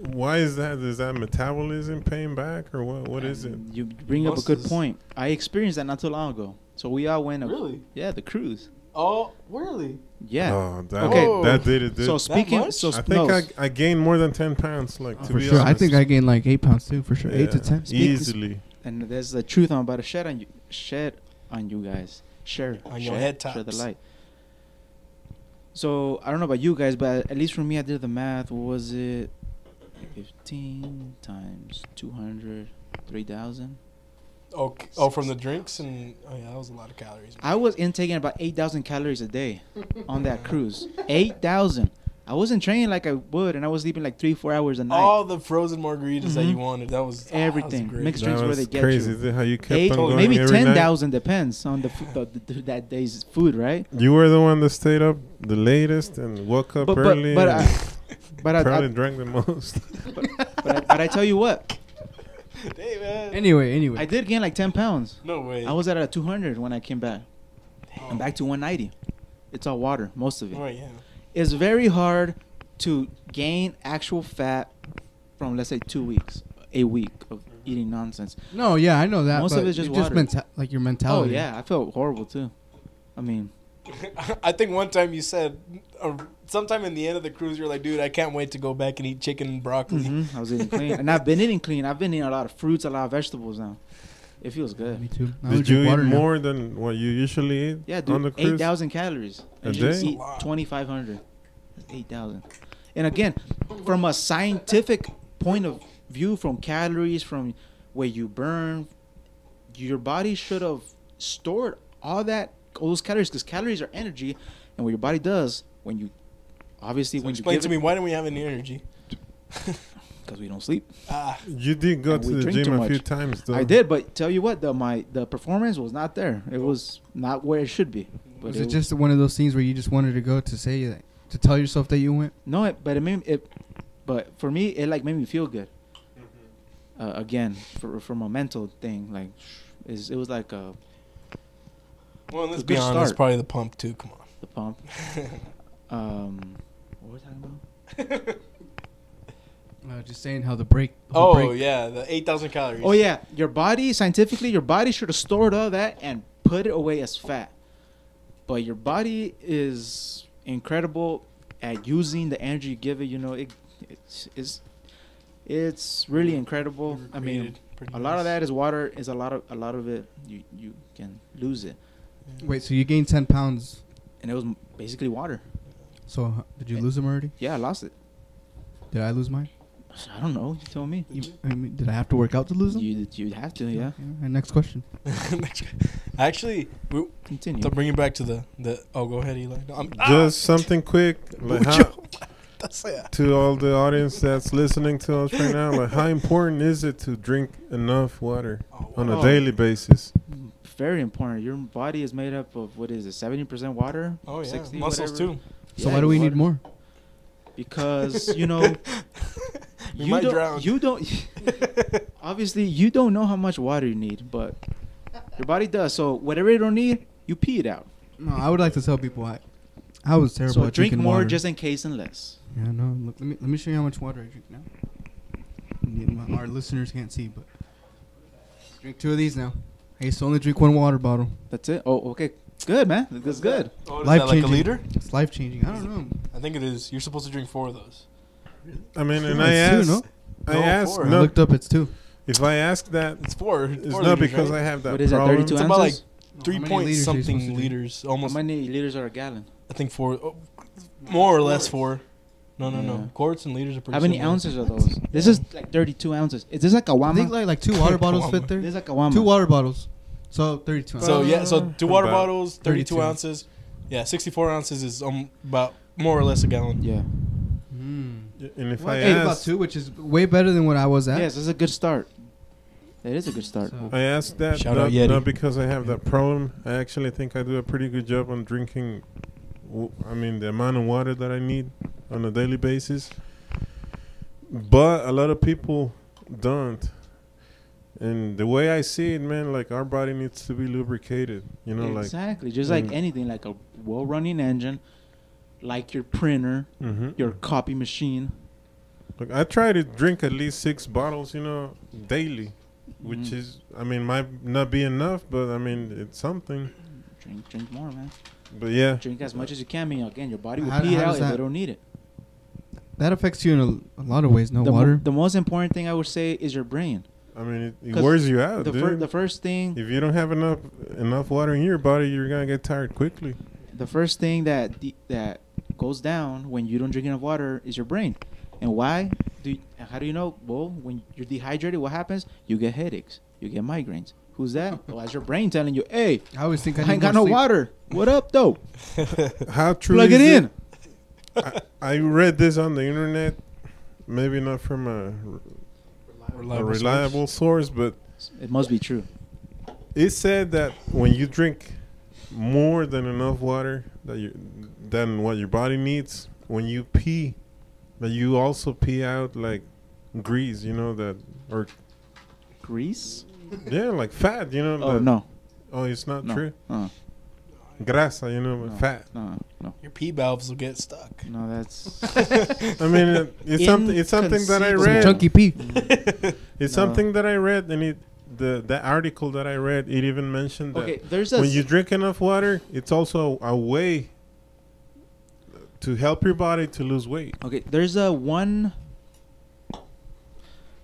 [0.08, 0.78] Why is that?
[0.78, 3.08] Is that metabolism paying back, or what?
[3.08, 3.54] What is it?
[3.72, 5.00] You bring up a good point.
[5.16, 6.54] I experienced that not too long ago.
[6.76, 7.42] So we all went.
[7.42, 7.80] A, Really?
[7.94, 8.68] Yeah, the cruise.
[8.96, 9.98] Oh, really?
[10.28, 10.54] Yeah.
[10.54, 11.42] Oh, that, Okay.
[11.50, 11.96] that did it.
[11.96, 12.06] Dude.
[12.06, 12.74] so speaking, much?
[12.74, 15.00] so I think no, I, I gained more than ten pounds.
[15.00, 17.02] Like oh, to for be sure, honest, I think I gained like eight pounds too,
[17.02, 17.84] for sure, eight to ten.
[17.84, 18.60] Speak- easily.
[18.84, 21.14] and there's the truth I'm about to shed on you, shed
[21.50, 22.22] on you guys.
[22.44, 23.54] Share On share, your head tops.
[23.54, 23.96] share the light.
[25.72, 28.08] So I don't know about you guys, but at least for me, I did the
[28.08, 28.50] math.
[28.50, 29.30] What was it?
[30.14, 32.68] 15 times 200,
[33.06, 33.78] 3,000.
[34.56, 37.36] Oh, oh, from the drinks and oh yeah, that was a lot of calories.
[37.42, 39.62] I was intaking about 8,000 calories a day
[40.08, 40.86] on that cruise.
[41.08, 41.90] 8,000.
[42.26, 44.84] I wasn't training like I would, and I was sleeping like three, four hours a
[44.84, 44.96] night.
[44.98, 46.50] All the frozen margaritas that Mhm.
[46.52, 46.88] you wanted.
[46.88, 48.02] That was ah, that was Everything.
[48.02, 49.10] Mixed drinks where they get crazy.
[49.10, 49.16] you.
[49.18, 50.72] dude, How you kept Eight, on going maybe every night.
[50.74, 53.86] 10,000 depends on the, fu- the, the that day's food, right?
[53.92, 57.34] You were the one that stayed up the latest and woke up But but early.
[57.34, 57.78] but and I,
[58.42, 59.80] but I, probably I, drank the most.
[60.14, 61.76] but I but I tell you what,
[62.76, 63.34] Hey man.
[63.34, 65.20] Anyway, anyway, I did gain like 10 pounds.
[65.24, 65.66] no way.
[65.66, 67.20] I was at a 200 when I came back.
[68.08, 68.90] I'm back to 190.
[69.52, 70.56] It's all water, most of it.
[70.56, 70.88] Right, yeah.
[71.34, 72.34] It's very hard
[72.78, 74.70] to gain actual fat
[75.36, 78.36] from let's say two weeks, a week of eating nonsense.
[78.52, 79.40] no, yeah, I know that.
[79.40, 80.24] Most but of it's just it just water.
[80.26, 81.30] menta- like your mentality.
[81.30, 82.50] Oh yeah, I felt horrible too.
[83.16, 83.50] I mean,
[84.42, 85.58] I think one time you said,
[86.00, 86.16] uh,
[86.46, 88.74] sometime in the end of the cruise, you're like, dude, I can't wait to go
[88.74, 90.02] back and eat chicken and broccoli.
[90.04, 91.84] mhm, I was eating clean, and I've been eating clean.
[91.84, 93.76] I've been eating a lot of fruits, a lot of vegetables now.
[94.44, 95.00] It feels good.
[95.00, 95.32] Me too.
[95.42, 96.18] I Did you eat water now.
[96.18, 98.52] more than what you usually eat Yeah, on the dude, cruise?
[98.52, 99.42] eight thousand calories.
[99.62, 100.06] A I usually day?
[100.10, 101.18] eat twenty five hundred.
[101.90, 102.42] Eight thousand.
[102.94, 103.34] And again,
[103.86, 105.06] from a scientific
[105.38, 105.80] point of
[106.10, 107.54] view, from calories, from
[107.94, 108.86] where you burn,
[109.76, 110.82] your body should have
[111.18, 114.36] stored all that, all those calories, because calories are energy,
[114.76, 116.10] and what your body does when you,
[116.82, 118.82] obviously, So when you explain to me why don't we have any energy?
[120.24, 120.90] because we don't sleep.
[121.10, 123.54] Ah, You did go to the gym a few times, though.
[123.54, 126.42] I did, but tell you what, the my the performance was not there.
[126.50, 128.08] It was not where it should be.
[128.40, 130.56] But Was it just one of those things where you just wanted to go to
[130.58, 132.32] say that, to tell yourself that you went?
[132.46, 133.46] No, it, but it made it.
[134.06, 135.68] But for me, it like made me feel good.
[136.98, 139.30] Uh, again, for from a mental thing, like
[139.86, 140.74] is it was like a
[142.32, 143.08] well, let's It's a be honest.
[143.08, 143.16] start.
[143.16, 143.94] Probably the pump too.
[143.94, 144.26] Come on.
[144.40, 144.78] the pump.
[145.90, 146.56] Um,
[147.00, 147.60] what were we talking
[148.24, 148.36] about?
[149.88, 150.92] Uh, just saying how the break.
[151.10, 152.82] the Oh break- yeah, the eight thousand calories.
[152.84, 156.70] Oh yeah, your body scientifically, your body should have stored all that and put it
[156.70, 157.50] away as fat.
[158.46, 161.24] But your body is incredible
[161.62, 163.06] at using the energy you give it.
[163.06, 163.50] You know, it
[163.88, 164.60] it's it's,
[165.46, 167.00] it's really incredible.
[167.12, 168.92] I mean, Created pretty a lot of that is water.
[168.96, 171.76] Is a lot of a lot of it you you can lose it,
[172.42, 173.82] Wait, so you gained ten pounds?
[174.22, 174.44] and it was
[174.78, 175.42] basically water.
[176.06, 177.30] So did you lose them already?
[177.38, 177.92] Yeah, I lost it.
[178.90, 179.50] Did I lose mine?
[180.16, 180.56] I don't know.
[180.58, 181.04] You tell me.
[181.10, 182.82] You, I mean, did I have to work out to lose them?
[182.82, 183.64] You you have to.
[183.66, 183.92] Yeah.
[184.22, 184.82] And next question.
[186.18, 187.62] Actually, we, Continue.
[187.62, 188.82] to bring it back to the the.
[188.94, 189.58] Oh, go ahead, Eli.
[189.68, 190.08] No, I'm, ah!
[190.08, 192.02] Just something quick, like how, Mucho.
[192.58, 193.12] That's it.
[193.12, 195.70] to all the audience that's listening to us right now.
[195.72, 200.12] Like, how important is it to drink enough water Oh, on a daily basis?
[200.78, 201.42] Very important.
[201.42, 203.12] Your body is made up of what is it?
[203.12, 204.16] Seventy percent water.
[204.26, 205.34] Oh yeah, 60, muscles whatever.
[205.34, 205.40] too.
[205.76, 206.30] So Yeah, why do we water.
[206.30, 206.60] need more?
[207.56, 208.60] Because you know
[209.96, 210.32] We you might don't.
[210.32, 210.60] drown.
[210.60, 211.26] You don't.
[212.22, 214.54] obviously, you don't know how much water you need, but
[215.38, 215.92] your body does.
[215.94, 217.86] So whatever you don't need, you pee it out.
[218.18, 219.38] No, I would like to tell people I,
[220.04, 221.26] I was terrible so at drink drinking more, water.
[221.26, 222.38] just in case, and less.
[222.56, 222.96] yeah, no.
[223.06, 224.60] Look, let me let me show you how much water I drink now.
[226.36, 227.44] Our listeners can't see, but
[228.82, 229.52] drink two of these now.
[230.00, 231.28] I used to only drink one water bottle.
[231.50, 231.82] That's it.
[231.86, 232.30] Oh, okay.
[232.66, 233.06] Good, man.
[233.10, 233.70] That's good.
[233.88, 234.50] Oh, is Life that like a changing.
[234.56, 234.80] liter?
[234.94, 235.64] It's life changing.
[235.64, 236.06] I don't know.
[236.44, 236.92] I think it is.
[236.92, 238.06] You're supposed to drink four of those.
[238.94, 240.04] I mean, and No, I it's two, asked,
[240.46, 240.52] no?
[240.52, 241.06] I No, asked, four.
[241.06, 241.52] I no, looked up.
[241.52, 241.88] It's two.
[242.26, 243.64] if I ask that, It's four.
[243.64, 244.60] it's four not liters, because right?
[244.60, 245.36] I have that What is that, problem.
[245.38, 246.04] 32 It's about like ounces?
[246.44, 247.72] three many point liters are you supposed to something drink?
[247.72, 248.02] liters.
[248.02, 248.34] How Almost.
[248.34, 249.46] many liters are a gallon?
[249.70, 250.12] I think four.
[250.22, 250.36] Oh,
[251.08, 252.02] more or less four.
[252.58, 252.86] No, no, Yeah.
[252.88, 253.10] no.
[253.14, 253.94] Quarts and liters are pretty.
[253.94, 254.32] How many similar.
[254.32, 254.98] ounces are those?
[255.12, 256.44] This is like 32 ounces.
[256.50, 257.14] Is this like a I Wama?
[257.14, 258.60] think like like two water bottles fit there.
[258.60, 259.14] this is like a Wama.
[259.14, 259.88] Two water bottles.
[260.28, 261.06] So 32 ounces.
[261.06, 263.02] So yeah, so two water About bottles, 32 32.
[263.02, 263.46] ounces.
[263.88, 266.82] Yeah, 64 ounces is um about more or less a gallon.
[266.82, 267.02] Yeah.
[267.76, 268.50] Mm.
[268.56, 270.86] And if Well, I hey, about ask, two, which is way better than what I
[270.86, 271.18] was at.
[271.20, 272.08] Yes, this is a good start.
[273.04, 273.70] It is a good start.
[273.70, 275.08] So- I asked that Shout not, out Yeti.
[275.08, 276.52] not because I have that problem.
[276.64, 279.02] I actually think I do a pretty good job on drinking.
[279.68, 281.70] w- I mean, the amount of water that I need
[282.10, 283.10] on a daily basis.
[284.50, 285.92] But a lot of people
[286.40, 286.90] don't.
[288.00, 291.44] And the way I see it, man, like our body needs to be lubricated.
[291.64, 292.50] You know, exactly.
[292.50, 292.92] Just like Mm.
[292.92, 294.80] anything, like a well-running engine,
[295.64, 296.94] like your printer, like.
[296.94, 298.30] hmm your copy machine.
[299.18, 301.74] Look, I try to drink at least six bottles, you know,
[302.08, 302.52] daily,
[303.00, 303.32] which Mhm.
[303.32, 306.70] is, I mean, might not be enough, but I mean, it's something.
[307.20, 308.10] Drink, drink more, man.
[308.58, 309.82] But yeah, Drink as much as you can.
[309.82, 311.68] I mean, again, your body will How- pee it out if that- they don't need
[311.70, 311.80] it.
[312.98, 314.52] That affects you in a, a lot of ways.
[314.52, 315.00] No the, mo- water.
[315.02, 317.04] the most important thing I would say is your brain.
[317.36, 318.80] I mean, it, it 'Cause wears you out, the, dude.
[318.82, 320.60] fir- the first thing, if you don't have enough
[320.96, 323.34] enough water in your body, you're gonna get tired quickly.
[323.76, 325.40] the first thing that de- that
[325.78, 328.16] goes down when you don't drink enough water is your brain.
[328.60, 329.10] And why?
[329.42, 330.36] Do you, how do you know?
[330.46, 332.26] Well, when you're dehydrated, what happens?
[332.46, 333.20] You get headaches.
[333.40, 334.12] You get migraines.
[334.34, 334.78] Who's that?
[334.88, 337.24] well, that's your brain telling you, "Hey, I always think I, I, ain't got no
[337.24, 337.32] sleep.
[337.32, 337.70] water.
[337.90, 338.56] What up, though?
[339.50, 340.50] How true Plug is it in."
[341.36, 343.34] I, I read this on the internet,
[344.06, 345.12] maybe not from a,
[346.54, 347.94] a reliable source, but
[348.40, 349.02] It must be true.
[349.96, 351.72] it said that when you drink
[352.30, 354.32] more than enough water that you
[354.94, 357.34] than what your body needs, when you pee,
[358.00, 359.62] that you also pee out like
[360.22, 361.16] grease, you know that
[361.50, 361.66] or
[362.62, 363.24] Grease?
[363.70, 364.78] yeah, like fat, you know.
[364.82, 365.24] Oh that- no,
[365.72, 366.52] Oh, it's not no, true.
[366.70, 366.88] uh,
[367.82, 368.76] Grasa, you know, No.
[368.76, 369.06] fat.
[369.12, 371.10] no, no, Your pee valves will get stuck.
[371.28, 371.40] no.
[371.50, 372.00] That's
[372.80, 373.96] I mean, it, it's something.
[373.96, 374.94] It's something that I Inconceivable.
[374.94, 375.02] read.
[375.02, 375.54] Chunky pee.
[376.62, 376.82] It's No.
[376.86, 377.96] something that I read, and it
[378.36, 381.00] the the article that I read, it even mentioned that okay.
[381.10, 384.08] There's a when you drink enough water, it's also a way
[385.84, 387.36] to help your body to lose weight.
[387.44, 388.72] Okay, there's a one.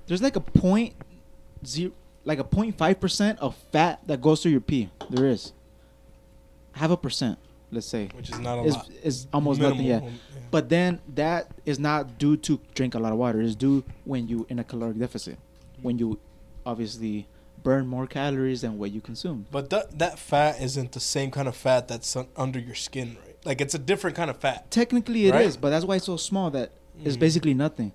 [0.06, 0.94] There's like a point
[1.64, 1.92] zero,
[2.24, 4.90] like a point five percent of fat that goes through your pee.
[5.08, 5.52] There is.
[6.72, 7.38] Half a percent,
[7.70, 8.90] let's say, Which is not a is lot.
[9.02, 9.80] is almost nothing.
[9.82, 10.12] Yeah, Minimal,
[10.50, 13.40] but then that is not due to drink a lot of water.
[13.40, 15.38] It's due when you in a caloric deficit,
[15.82, 16.18] when you
[16.64, 17.26] obviously
[17.62, 19.46] burn more calories than what you consume.
[19.50, 23.29] But that that fat isn't the same kind of fat that's under your skin, right?
[23.44, 24.70] Like it's a different kind of fat.
[24.70, 25.60] Technically, it is, Right.
[25.60, 26.72] but that's why it's so small that
[27.04, 27.20] it's Mhm.
[27.20, 27.92] basically nothing.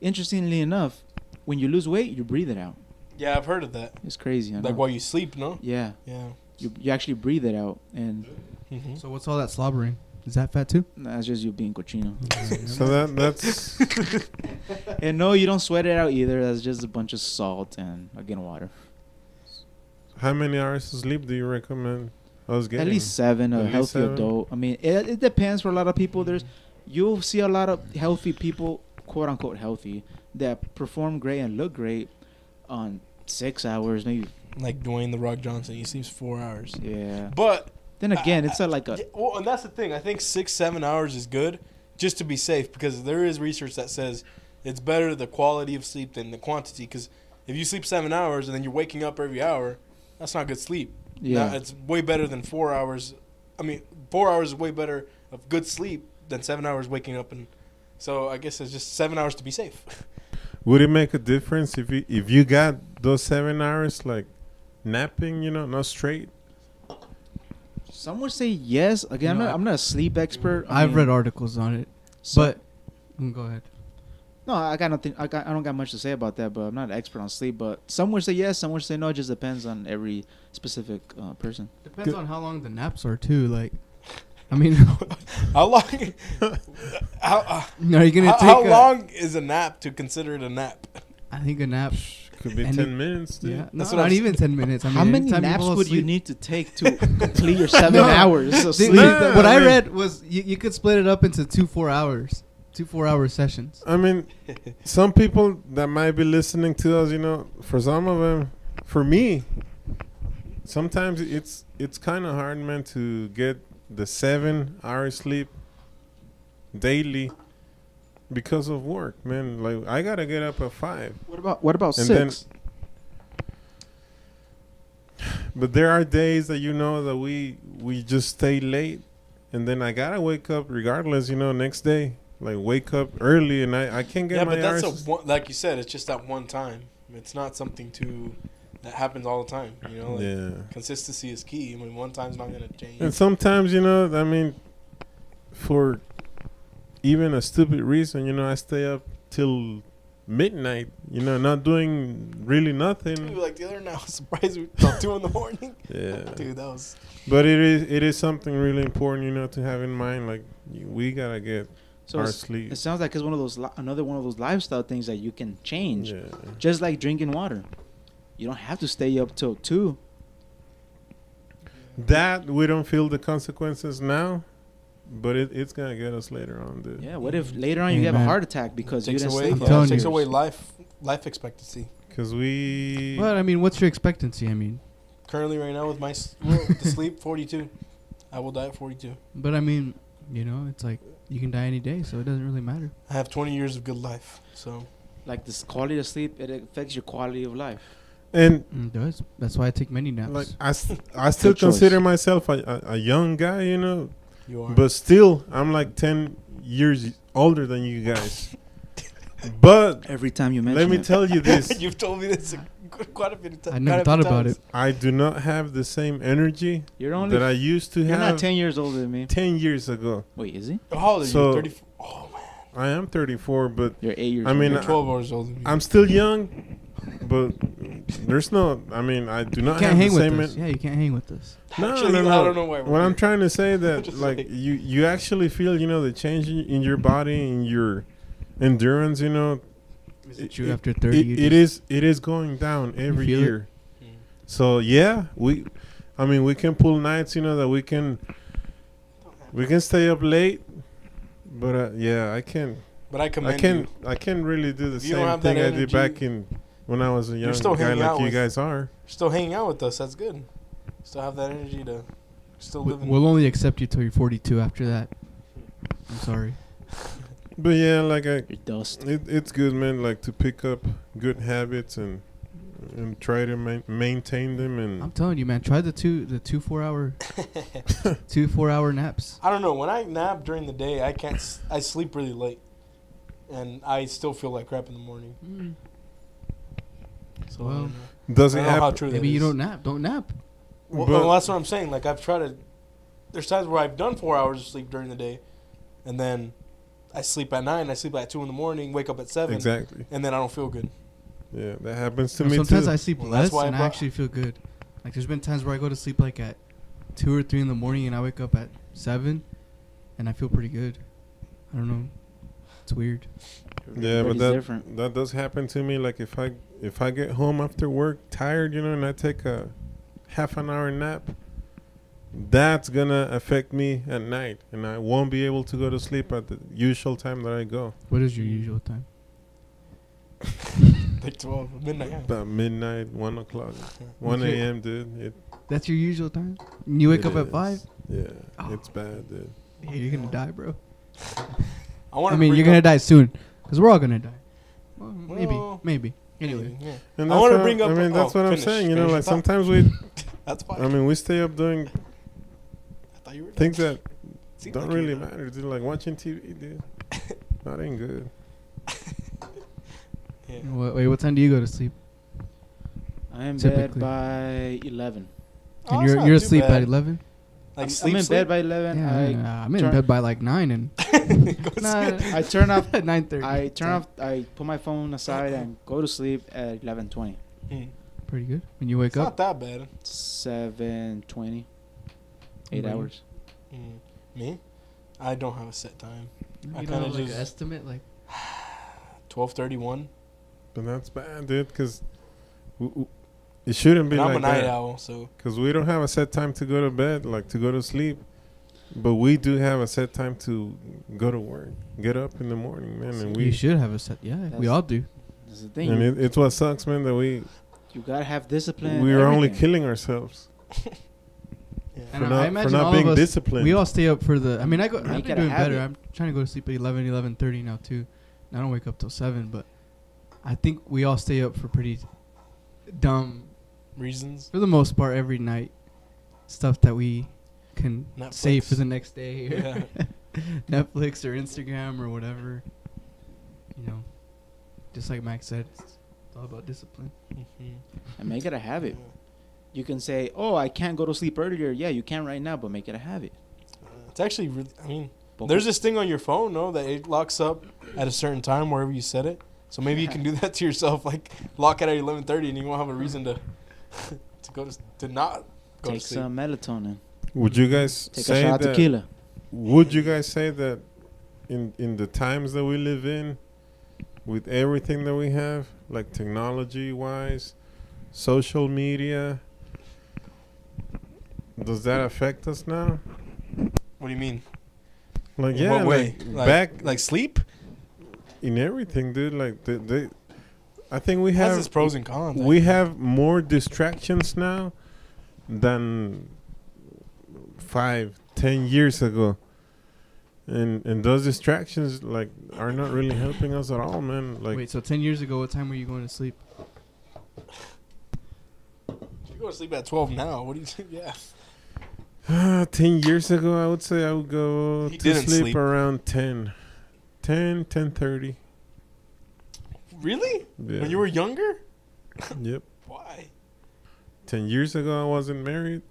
[0.00, 1.02] Interestingly enough,
[1.44, 2.76] when you lose weight, you breathe it out.
[3.16, 3.92] Yeah, I've heard of that.
[4.04, 4.52] It's crazy.
[4.54, 4.68] I know.
[4.68, 5.58] Like while you sleep, no?
[5.62, 6.30] yeah, Yeah.
[6.58, 8.26] you you actually breathe it out, and
[8.68, 9.96] hmm So what's all that slobbering?
[10.26, 10.84] Is that fat too?
[10.96, 12.14] that's just you being cochino.
[12.68, 13.78] So that that's
[15.02, 16.44] and no, you don't sweat it out either.
[16.44, 18.70] That's just a bunch of salt and again water.
[20.18, 22.10] how many hours of sleep do you recommend?
[22.52, 23.52] Oh, I was getting At least seven.
[23.54, 24.12] At A least healthy seven?
[24.14, 24.48] adult.
[24.52, 26.22] I mean, it, it depends for a lot of people.
[26.22, 26.44] There's
[26.86, 31.72] you'll see a lot of healthy people, quote unquote healthy, that perform great and look
[31.72, 32.08] great
[32.68, 34.28] on six hours, maybe.
[34.58, 36.74] Like Dwayne the Rock Johnson, he sleeps four hours.
[36.82, 37.30] Yeah.
[37.34, 37.68] But
[38.00, 39.94] Then again, it's a, like a Yeah, well, and that's the thing.
[39.94, 41.58] I think six, seven hours is good,
[41.96, 44.24] just to be safe, because there is research that says
[44.62, 46.82] it's better the quality of sleep than the quantity.
[46.82, 47.08] Because
[47.46, 49.78] if you sleep seven hours and then you're waking up every hour,
[50.18, 50.92] that's not good sleep.
[51.22, 51.46] Yeah.
[51.48, 53.14] Now, it's way better than four hours.
[53.58, 57.32] I mean, four hours is way better of good sleep than seven hours waking up
[57.32, 57.46] and.
[57.98, 59.84] So I guess it's just seven hours to be safe.
[60.64, 64.26] Would it make a difference if you if you got those seven hours like
[64.84, 65.42] napping?
[65.42, 66.28] You know, not straight.
[67.90, 69.04] Some would say yes.
[69.10, 70.66] Again, No, I'm, not, I'm not a sleep expert.
[70.68, 71.88] I I've read articles on it,
[72.22, 72.58] so- but
[73.20, 73.62] mm, go ahead.
[74.46, 75.14] No, I got nothing.
[75.18, 75.46] I got.
[75.46, 76.52] I don't got much to say about that.
[76.52, 77.58] But I'm not an expert on sleep.
[77.58, 78.58] But some would say yes.
[78.58, 79.08] Some would say no.
[79.08, 81.68] It just depends on every specific uh, person.
[81.84, 83.46] Depends on how long the naps are too.
[83.48, 83.72] Like,
[84.50, 84.72] I mean,
[85.54, 85.82] how long?
[87.20, 87.64] how uh,
[87.96, 90.48] are you gonna how, take how a- long is a nap to consider it a
[90.48, 90.86] nap?
[91.30, 91.94] I think a nap.
[92.40, 93.38] Could be And ten it- minutes.
[93.38, 93.50] Dude.
[93.52, 94.84] Yeah, no, what not I'm even ten minutes.
[94.84, 97.56] I mean, How many anytime you naps fall would you need to take to complete
[97.56, 98.02] your seven No.
[98.04, 98.90] hours of The- sleep?
[98.92, 98.96] the-
[99.30, 101.68] No, what I I mean- read was you, you could split it up into two
[101.68, 102.42] four hours,
[102.72, 103.82] two four hour sessions.
[103.86, 104.26] I mean,
[104.84, 108.50] some people that might be listening to us, you know, for some of them,
[108.84, 109.44] for me,
[110.64, 113.58] sometimes it's it's kind of hard, man, to get
[113.90, 115.48] the seven hours sleep
[116.78, 117.30] daily
[118.32, 119.62] because of work, man.
[119.62, 122.46] Like I gotta get up at five, What about what about And then- six?
[125.54, 129.00] but there are days that you know that we we just stay late,
[129.52, 131.28] and then I gotta wake up regardless.
[131.28, 134.54] You know, next day, like wake up early, and I I can't get yeah, my
[134.56, 135.06] but that's hours.
[135.06, 136.82] a one, like you said, it's just that one time.
[137.14, 138.34] It's not something to
[138.82, 139.76] that happens all the time.
[139.88, 140.50] You know, like, yeah.
[140.72, 141.72] consistency is key.
[141.72, 143.00] I mean, one time's not gonna change.
[143.00, 144.54] And sometimes, you know, I mean,
[145.52, 146.00] for
[147.02, 149.82] even a stupid reason, you know, I stay up till
[150.26, 153.36] midnight, you know, not doing really Dude, nothing.
[153.36, 155.76] like the other night, I was surprised we till two in the morning.
[155.88, 156.24] Yeah.
[156.34, 156.96] Dude, that was
[157.28, 160.26] But it is it is something really important, you know, to have in mind.
[160.26, 161.68] Like we gotta get
[162.06, 162.72] So our sleep.
[162.72, 165.16] it sounds like it's one of those li- another one of those lifestyle things that
[165.16, 166.12] you can change.
[166.12, 166.22] Yeah.
[166.58, 167.62] Just like drinking water.
[168.36, 169.96] You don't have to stay up till two.
[171.98, 174.44] That we don't feel the consequences now,
[175.10, 177.02] but it, it's gonna get us later on, dude.
[177.02, 177.16] Yeah.
[177.18, 179.62] What if later on you have a heart attack because you takes didn't away sleep?
[179.62, 180.72] I'm telling takes away life
[181.02, 181.88] life expectancy.
[182.16, 184.48] Cause we But I mean, what's your expectancy?
[184.48, 184.80] I mean,
[185.28, 187.68] Currently, right now with my s- with the sleep, forty two.
[188.30, 189.14] I will die at forty two.
[189.34, 189.94] but I mean,
[190.32, 191.00] you know, it's like
[191.32, 192.90] you can die any day, so it doesn't really matter.
[193.10, 194.40] I have twenty years of good life.
[194.54, 194.86] So
[195.26, 197.80] Like this quality of sleep, it affects your quality of life.
[198.34, 199.22] and Mm, It does.
[199.38, 200.32] That's why I take many naps.
[200.38, 200.90] like I, s-
[201.26, 201.78] I still Good choice.
[201.78, 204.08] consider myself a, a, a young guy, you know,
[204.48, 204.74] you are.
[204.74, 207.00] But still, I'm like 10 years
[207.34, 208.56] older than you guys.
[209.60, 211.04] But Every time you mention let me it.
[211.04, 212.66] tell you this You've told me this a-
[213.14, 213.74] quite a few times.
[213.76, 214.58] I never thought about it.
[214.74, 218.08] I do not have the same energy You're only that I used to have.
[218.08, 219.26] you're not ten years older than me.
[219.26, 220.24] 10 years ago.
[220.36, 220.78] Wait, is he?
[220.92, 221.54] How old are So- you?
[221.54, 221.74] Thirty.
[222.00, 222.42] Oh man,
[222.76, 224.46] I am 34, but You're eight years.
[224.46, 224.86] I mean, you're older.
[224.86, 225.52] twelve hours older.
[225.52, 225.62] Than me.
[225.66, 226.78] I'm still young.
[227.22, 227.52] But
[228.28, 230.40] there's no, I mean, I do you not can't have hang the with same.
[230.40, 230.54] us.
[230.54, 231.56] en- Yeah, you can't hang with us.
[231.78, 232.44] No, Actually, no, I no.
[232.44, 232.80] don't know why.
[232.82, 234.48] we're What I'm trying to say that like saying.
[234.50, 238.04] you you actually feel you know the change in, in your body in your
[238.60, 239.60] endurance you know
[240.32, 242.56] Is It- it true it- after 30 it, you it just- is it is going
[242.56, 243.68] down every year
[244.02, 244.06] Mm.
[244.46, 245.64] so yeah we
[246.18, 248.18] i mean we can pull nights you know that we can
[249.52, 250.60] we can stay up late
[251.62, 252.76] but uh, yeah i can
[253.10, 253.28] But I i
[253.58, 253.86] can you.
[254.06, 256.46] i can't really do the you same have that thing i did back in
[256.86, 259.28] when i was a young still guy hanging out like you with- guys are Still
[259.30, 259.98] hanging out with us.
[259.98, 260.42] That's good.
[261.04, 262.02] Still have that energy to
[262.58, 263.02] still We- live.
[263.06, 265.08] We'll only accept you till you're 42 after that.
[266.08, 266.54] I'm sorry.
[267.58, 269.04] but yeah like i You're dust.
[269.04, 270.02] It, it's good, man.
[270.02, 270.86] Like to pick up
[271.18, 272.22] good habits and
[272.96, 274.78] and try to ma- maintain them.
[274.78, 275.60] And I'm telling you, man.
[275.60, 277.14] Try the two the two four hour
[278.28, 279.38] two four hour naps.
[279.42, 279.74] I don't know.
[279.74, 281.36] When I nap during the day, I can't.
[281.36, 282.58] s- I sleep really late,
[283.50, 285.76] and I still feel like crap in the morning.
[287.50, 287.90] So Well,
[288.32, 289.12] does I it don't happen?
[289.12, 289.42] Maybe you is.
[289.42, 289.82] don't nap.
[289.82, 290.32] Don't nap.
[290.88, 291.90] Well, But- well, that's what I'm saying.
[291.90, 292.56] Like I've tried to.
[293.32, 295.40] There's times where I've done four hours of sleep during the day,
[296.04, 296.52] and then
[297.14, 297.90] I sleep at nine.
[297.90, 298.92] I sleep at two in the morning.
[298.92, 300.06] Wake up at seven, Exactly.
[300.10, 300.88] and then I don't feel good.
[301.52, 302.90] Yeah, that happens to Or me sometimes too.
[302.92, 304.58] I sleep Well, that's less why I and I brought- actually feel good.
[305.04, 306.56] Like there's been times where I go to sleep like at
[307.16, 309.42] two or three in the morning and I wake up at seven,
[310.18, 310.96] and I feel pretty good.
[311.74, 312.08] I don't know.
[312.82, 313.26] It's weird.
[313.96, 314.96] yeah, but that different.
[314.96, 315.98] that does happen to me.
[315.98, 319.44] Like if I if I get home after work tired, you know, and I take
[319.44, 319.68] a
[320.28, 321.22] half an hour nap,
[322.34, 326.32] that's gonna affect me at night, and I won't be able to go to sleep
[326.32, 327.94] at the usual time that I go.
[328.08, 329.04] What is your usual time?
[331.22, 332.12] Like twelve midnight.
[332.24, 333.74] About midnight, one o'clock,
[334.18, 334.80] one a.m.
[334.80, 335.34] Dude, it
[335.68, 336.58] That's your usual time.
[336.84, 337.80] You wake It up at five.
[338.08, 338.24] Yeah,
[338.58, 338.72] Oh.
[338.72, 339.48] it's bad, dude.
[339.82, 340.74] Hey, you're gonna die, bro.
[342.12, 342.34] I want.
[342.34, 343.30] I mean, you're gonna die soon,
[343.68, 344.30] cause we're all gonna die.
[344.96, 346.12] Well, maybe, Well, maybe.
[346.40, 346.94] Anyway, Yeah.
[347.18, 348.90] And I wanna bring up- I mean, that's oh, what I'm saying.
[348.90, 349.88] You know, like sometimes we,
[350.44, 350.82] That's fine.
[350.82, 351.88] I mean, we stay up doing
[353.32, 354.00] I thought you were things that
[354.58, 355.64] Seems don't like really you're matter, dude.
[355.64, 356.82] Like watching TV, dude.
[357.64, 358.30] that ain't good.
[360.48, 360.58] Yeah.
[360.66, 361.92] wait, wait, what time do you go to sleep?
[363.32, 364.00] I am in bed Typically.
[364.02, 365.26] by eleven.
[365.88, 366.70] Oh, and it's you're not you're too asleep bad.
[366.72, 367.20] at eleven.
[367.74, 368.36] Like I'm, sleep, I'm in sleep?
[368.36, 368.98] bed by eleven.
[368.98, 370.90] Yeah, I yeah, I'm in turn- bed by like nine and
[371.62, 372.34] Go nah, sleep.
[372.34, 372.92] I turn off.
[372.92, 373.46] at nine thirty.
[373.46, 374.08] I turn off.
[374.20, 377.38] I put my phone aside and go to sleep at eleven twenty.
[377.70, 377.84] Hmm.
[378.26, 378.60] Pretty good.
[378.78, 379.88] When you wake It's not up, that bad.
[380.02, 381.66] Seven twenty.
[382.72, 382.92] Eight Right.
[382.94, 383.20] hours.
[383.74, 383.98] Mm.
[384.34, 384.58] Me?
[385.20, 386.28] I don't have a set time.
[386.74, 388.00] I you kinda know, like just- estimate like
[389.28, 390.08] Twelve thirty-one.
[390.74, 391.68] But that's bad, dude.
[391.68, 392.02] Because
[393.66, 394.70] it shouldn't be And I'm a like night that.
[394.70, 397.58] owl, so Because we don't have a set time to go to bed, like to
[397.58, 398.18] go to sleep.
[398.94, 400.76] But we do have a set time to
[401.16, 401.70] go to work,
[402.00, 403.52] get up in the morning, man, and you we.
[403.52, 404.18] should have a set.
[404.22, 405.04] Yeah, we all do.
[405.48, 405.88] That's the thing.
[405.90, 407.42] And it, it's what sucks, man, that we
[407.94, 409.02] you gotta have discipline.
[409.02, 410.48] we are only killing ourselves.
[412.02, 412.08] Yeah.
[412.12, 413.64] And for I- I not, for imagine not all being of us- disciplined.
[413.64, 414.60] We all stay up for the.
[414.60, 414.98] I mean, I go.
[414.98, 415.74] I've Make been it doing better.
[415.78, 415.80] habit.
[415.80, 418.06] I'm trying to go to sleep at 11, 11.30 now too.
[418.52, 419.64] I don't wake up till seven, but
[420.44, 421.98] I think we all stay up for pretty
[423.00, 423.44] dumb,
[423.96, 424.50] Reasons.
[424.50, 425.70] for the most part, every night.
[426.48, 427.26] Stuff that we
[427.76, 430.04] can save for the next day, or Yeah.
[430.70, 432.62] Netflix or Instagram or whatever.
[433.78, 434.04] You know,
[434.92, 435.96] just like Max said, it's
[436.36, 437.10] all about discipline.
[437.34, 437.74] Mhm.
[438.18, 438.96] And make it a habit.
[439.72, 442.56] You can say, "Oh, I can't go to sleep earlier." Yeah, you can right now,
[442.56, 443.32] but make it a habit.
[444.08, 444.70] It's actually really.
[444.84, 447.64] I mean, But there's this thing on your phone, no, that it locks up
[447.96, 449.40] at a certain time wherever you set it.
[449.70, 452.64] So maybe you can do that to yourself, like lock it at 11:30, and you
[452.66, 453.34] won't have a reason to
[454.42, 455.44] to go to to not
[455.80, 456.18] go take to sleep.
[456.20, 456.96] some melatonin.
[457.34, 458.74] would you guys Take a say shot of that?
[458.74, 459.04] tequila.
[459.50, 460.80] Would you guys say that
[461.48, 463.38] in in the times that we live in,
[464.26, 467.54] with everything that we have, like technology wise,
[468.10, 469.40] social media,
[471.62, 472.98] does that affect us now?
[473.98, 474.42] What do you mean?
[475.38, 476.16] Like yeah, what way?
[476.18, 477.38] like, Like, back like sleep
[478.42, 479.34] in everything, dude.
[479.34, 480.08] Like they, they
[480.90, 482.40] I think we has have its pros and cons.
[482.40, 484.72] We have more distractions now
[485.48, 486.28] than
[487.58, 489.38] five, ten years ago.
[490.46, 492.28] And and those distractions like
[492.58, 494.42] are not really helping us at all, man.
[494.42, 496.34] Like Wait, so ten years ago, what time were you going to sleep?
[498.88, 500.42] You go to sleep at 12 now.
[500.42, 500.88] What do you think?
[500.92, 501.12] Yeah.
[502.70, 505.56] ten years ago, I would say I would go He to sleep, sleep.
[505.56, 506.52] around 10.
[507.22, 508.36] 10, 10.30.
[510.00, 510.46] Really?
[510.58, 510.80] Yeah.
[510.80, 511.60] When you were younger?
[512.42, 512.62] Yep.
[512.86, 513.28] Why?
[514.26, 515.82] 10 years ago, I wasn't married.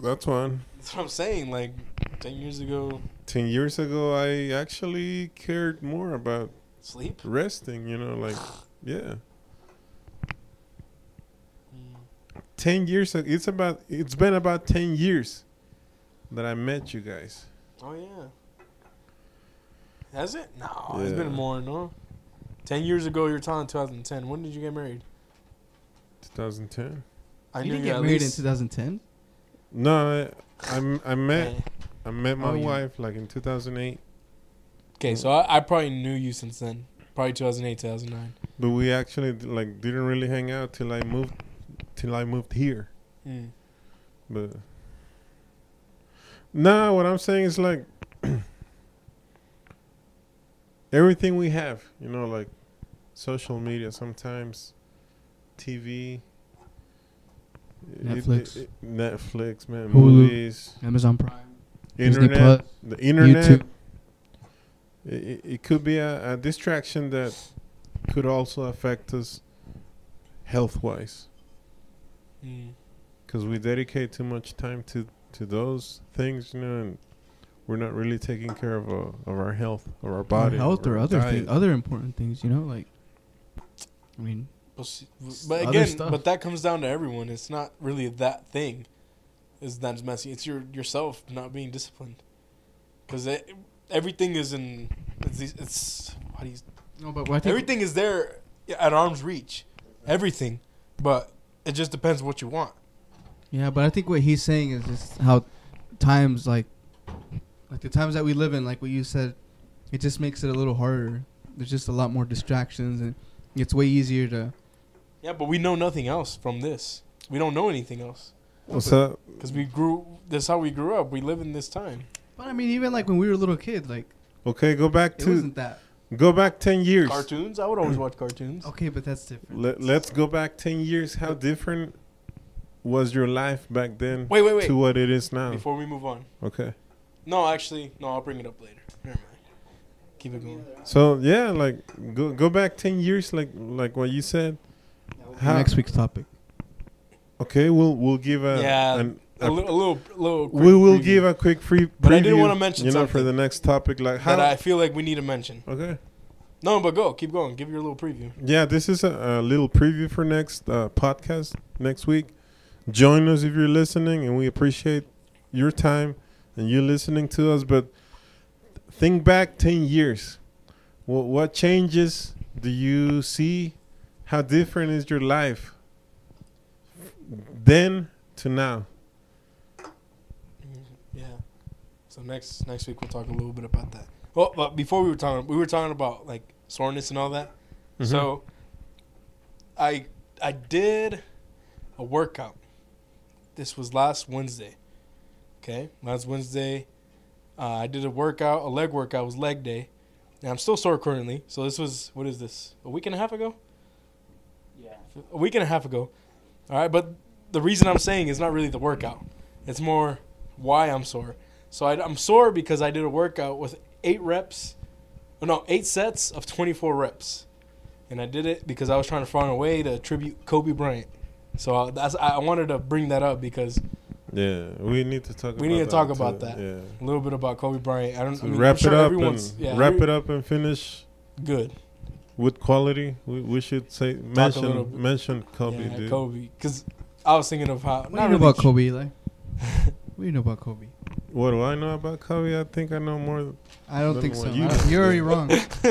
[0.00, 0.62] That's one.
[0.76, 1.50] That's what I'm saying.
[1.50, 1.72] Like
[2.20, 7.20] 10 years ago, 10 years ago, I actually cared more about sleep.
[7.24, 8.36] resting, you know, like,
[8.84, 9.14] yeah.
[11.74, 11.96] Mm.
[12.62, 15.42] 10 years it's about, it's been about 10 years
[16.30, 17.46] that I met you guys.
[17.82, 18.28] Oh yeah.
[20.14, 20.48] Has it?
[20.60, 21.60] No, it's been more.
[21.60, 21.90] No.
[22.64, 24.28] Ten years ago, you were talking 2010.
[24.28, 25.02] When did you get married?
[26.20, 27.02] 2010.
[27.52, 29.00] I you knew didn't you get married in 2010.
[29.72, 30.30] No,
[30.62, 31.56] I, I, m- I met
[32.04, 33.98] i met my Oh, you- wife like in 2008,
[34.96, 36.86] Okay, so I, I probably knew you since then.
[37.16, 38.34] Probably 2008, 2009.
[38.60, 41.34] but we actually like didn't really hang out till I moved,
[41.96, 42.88] till I moved here.
[43.26, 43.50] Mm.
[44.30, 44.50] But
[46.52, 47.84] no, what I'm saying is like
[50.92, 52.48] everything we have, you know, like
[53.14, 54.72] social media, sometimes
[55.58, 56.20] TV,
[58.02, 58.56] Netflix.
[58.56, 59.94] it- it- Netflix, man, Hulu.
[59.94, 61.56] movies, Amazon Prime,
[61.98, 63.44] internet, Plus, the internet.
[63.44, 63.62] YouTube.
[65.04, 67.36] It, it, it could be a, a distraction that
[68.12, 69.40] could also affect us
[70.44, 71.26] health wise
[72.44, 72.72] Mm.
[73.26, 76.98] because we dedicate too much time to to those things, you know, and
[77.66, 80.86] we're not really taking care of uh, of our health or our Or body, health,
[80.86, 82.42] or our other things, other important things.
[82.44, 82.86] You know, like
[84.18, 85.04] I mean, But s-
[85.48, 86.10] But again, stuff.
[86.10, 87.28] but that comes down to everyone.
[87.28, 88.86] It's not really that thing.
[89.60, 90.32] Is that's messy.
[90.32, 92.16] It's your yourself not being disciplined.
[93.06, 93.28] Because
[93.90, 94.90] everything is in.
[95.22, 96.56] It's, it's how do you
[97.00, 98.38] no, but I everything is there
[98.78, 99.64] at arm's reach.
[100.06, 100.60] Everything,
[101.00, 101.30] but
[101.64, 102.72] it just depends what you want.
[103.50, 105.44] Yeah, but I think what he's saying is just how
[105.98, 106.66] times like
[107.70, 109.34] like the times that we live in, like what you said,
[109.90, 111.22] it just makes it a little harder.
[111.56, 113.14] There's just a lot more distractions and
[113.54, 114.52] it's way easier to
[115.20, 117.02] Yeah, but we know nothing else from this.
[117.28, 118.32] We don't know anything else
[118.66, 119.18] What's up?
[119.34, 120.06] because we grew.
[120.28, 121.10] That's how we grew up.
[121.10, 122.04] We live in this time.
[122.36, 124.06] But I mean even like when we were little kids, like
[124.46, 125.80] Okay, go back it to wasn't that.
[126.16, 127.08] Go back ten years.
[127.08, 127.58] Cartoons.
[127.58, 128.64] I would always watch cartoons.
[128.66, 129.60] Okay, but that's different.
[129.60, 131.14] Let, let's go back ten years.
[131.16, 131.94] How different
[132.84, 134.66] was your life back then Wait, wait, wait.
[134.66, 135.50] to what it is now?
[135.52, 136.24] Before we move on.
[136.42, 136.74] Okay,
[137.24, 138.08] No, actually, no.
[138.08, 138.80] I'll bring it up later.
[139.04, 139.28] Never mind.
[140.18, 140.64] Keep it going.
[140.84, 141.78] so yeah, like
[142.14, 144.58] go go back ten years, like like what you said.
[145.40, 146.24] How- Next week's topic.
[147.40, 150.48] Okay, we'll we'll give a Yeah, an, A, li- a little, a little.
[150.48, 151.90] quick we will preview give a quick free.
[152.00, 154.36] But I did preview, wanna mention you know, for the next topic, like how.
[154.36, 155.62] that I feel like we need to mention.
[155.66, 155.98] okay.
[156.64, 157.12] No, but go.
[157.12, 157.56] Keep going.
[157.56, 158.30] Give your little preview.
[158.40, 162.26] Yeah, this is a, a little preview for next uh, podcast next week.
[162.88, 165.04] Join us if you're listening, and we appreciate
[165.50, 166.14] your time
[166.56, 167.64] and you listening to us.
[167.64, 167.88] But
[168.90, 170.38] think back ten years.
[171.04, 173.74] What what changes do you see?
[174.26, 175.74] How different is your life
[177.64, 178.86] then to now?
[181.12, 181.24] Yeah.
[182.12, 184.04] So next next week we'll talk a little bit about that.
[184.34, 187.52] Well, but before we were talking, we were talking about like soreness and all that.
[187.98, 188.04] Mm-hmm.
[188.04, 188.42] So,
[189.78, 190.04] I
[190.42, 191.22] I did
[191.96, 192.58] a workout
[193.54, 194.76] this was last Wednesday.
[195.62, 196.86] Okay, last Wednesday,
[197.58, 199.22] uh, I did a workout, a leg workout.
[199.22, 199.88] It was leg day,
[200.42, 201.42] and I'm still sore currently.
[201.46, 202.74] So this was what is this?
[202.84, 203.54] A week and a half ago?
[204.78, 204.96] Yeah.
[205.32, 206.10] A week and a half ago.
[206.68, 207.14] All right, but
[207.52, 209.24] the reason I'm saying is not really the workout.
[209.66, 210.18] It's more
[210.58, 211.36] why I'm sore.
[211.72, 214.74] So I, I'm sore because I did a workout with eight reps,
[215.40, 217.46] oh no, eight sets of 24 reps,
[218.10, 220.72] and I did it because I was trying to find a way to tribute Kobe
[220.72, 221.06] Bryant.
[221.56, 223.80] So I, that's I wanted to bring that up because
[224.34, 225.56] Yeah, we need to talk.
[225.56, 226.58] We about need to talk that about that.
[226.58, 226.74] Yeah.
[227.00, 228.18] a little bit about Kobe Bryant.
[228.18, 230.44] I don't So I mean, wrap sure it up and yeah, wrap it up and
[230.44, 231.06] finish
[231.42, 231.72] good.
[232.36, 233.16] with quality.
[233.24, 236.10] We, we should say little mention mention Kobe, yeah, dude.
[236.10, 236.84] Kobe, because
[237.24, 238.02] I was thinking of how.
[238.02, 239.04] What do not you know really about Kobe, Eli?
[239.56, 240.88] what do you know about Kobe?
[241.32, 242.58] What do I know about Kobe?
[242.60, 243.54] I think I know more.
[243.88, 244.46] I don't think so.
[244.48, 245.48] You don't, you're already wrong.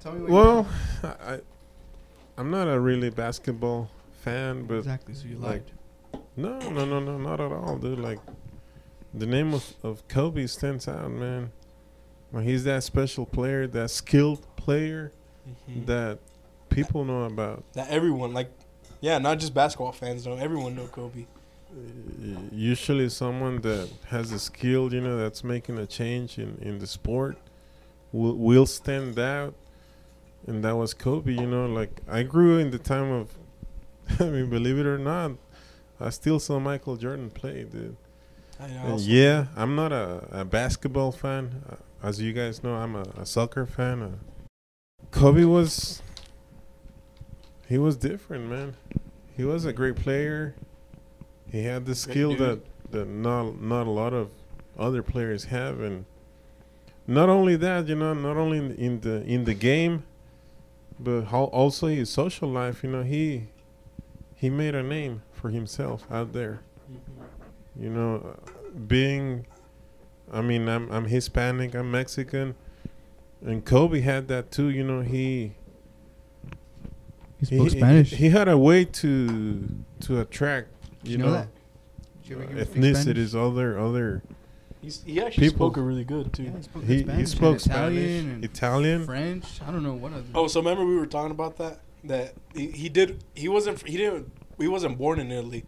[0.00, 0.68] Tell me what Well,
[1.02, 1.40] I, I
[2.38, 3.90] I'm not a really basketball
[4.20, 5.14] fan, but exactly.
[5.14, 5.62] So you like-
[6.12, 6.22] lied.
[6.36, 7.98] no, no, no, no, not at all, dude.
[7.98, 8.18] Like
[9.14, 11.50] the name of of Kobe stands out, man.
[12.32, 15.12] Well, he's that special player, that skilled player
[15.70, 15.86] Mhm.
[15.86, 16.18] that
[16.68, 17.62] people know about.
[17.74, 18.50] that everyone like,
[19.00, 20.34] yeah, not just basketball fans know.
[20.36, 21.26] Everyone know Kobe.
[22.52, 26.86] Usually someone that has a skill, you know, that's making a change in, in the
[26.86, 27.38] sport
[28.12, 29.54] will, will stand out.
[30.46, 33.34] And that was Kobe, you know, like I grew in the time of,
[34.20, 35.32] I mean, believe it or not,
[36.00, 37.96] I still saw Michael Jordan play, dude.
[38.60, 38.86] I know.
[38.86, 41.62] And yeah, I'm not a, a basketball fan.
[41.68, 44.02] Uh, As you guys know, I'm a, a soccer fan.
[44.02, 44.10] Uh,
[45.10, 46.02] Kobe was,
[47.68, 48.76] he was different, man.
[49.36, 50.54] He was a great player.
[51.56, 54.30] He had the skill that, that not not a lot of
[54.78, 56.04] other players have, and
[57.06, 60.04] not only that, you know, not only in, in the in the game,
[61.00, 62.82] but how also his social life.
[62.84, 63.48] You know, he
[64.34, 67.82] he made a name for himself out there Mhm.
[67.82, 68.50] you know, uh,
[68.86, 69.46] being,
[70.32, 72.54] I mean, I'm I'm Hispanic, I'm Mexican,
[73.44, 74.68] and Kobe had that too.
[74.68, 75.52] You know, he
[77.38, 78.10] He spoke he, Spanish.
[78.12, 79.68] He, had a way to
[80.00, 80.75] to attract, Did
[81.06, 81.48] you, you know, know that?
[82.22, 82.96] Did you uh, hear him speak Spanish?
[83.32, 84.22] ethnicities, other other.
[84.82, 86.44] He's, he actually People- spoke it really good too.
[86.44, 89.04] Yeah, he spoke, He good he Spanish spoke and Spanish, Italian and Italian.
[89.06, 89.46] French.
[89.66, 90.24] I don't know what other.
[90.34, 91.80] Oh, so remember we were talking about that?
[92.04, 93.24] That he, he did.
[93.34, 93.86] He wasn't.
[93.86, 94.30] He didn't.
[94.58, 95.64] He wasn't born in Italy,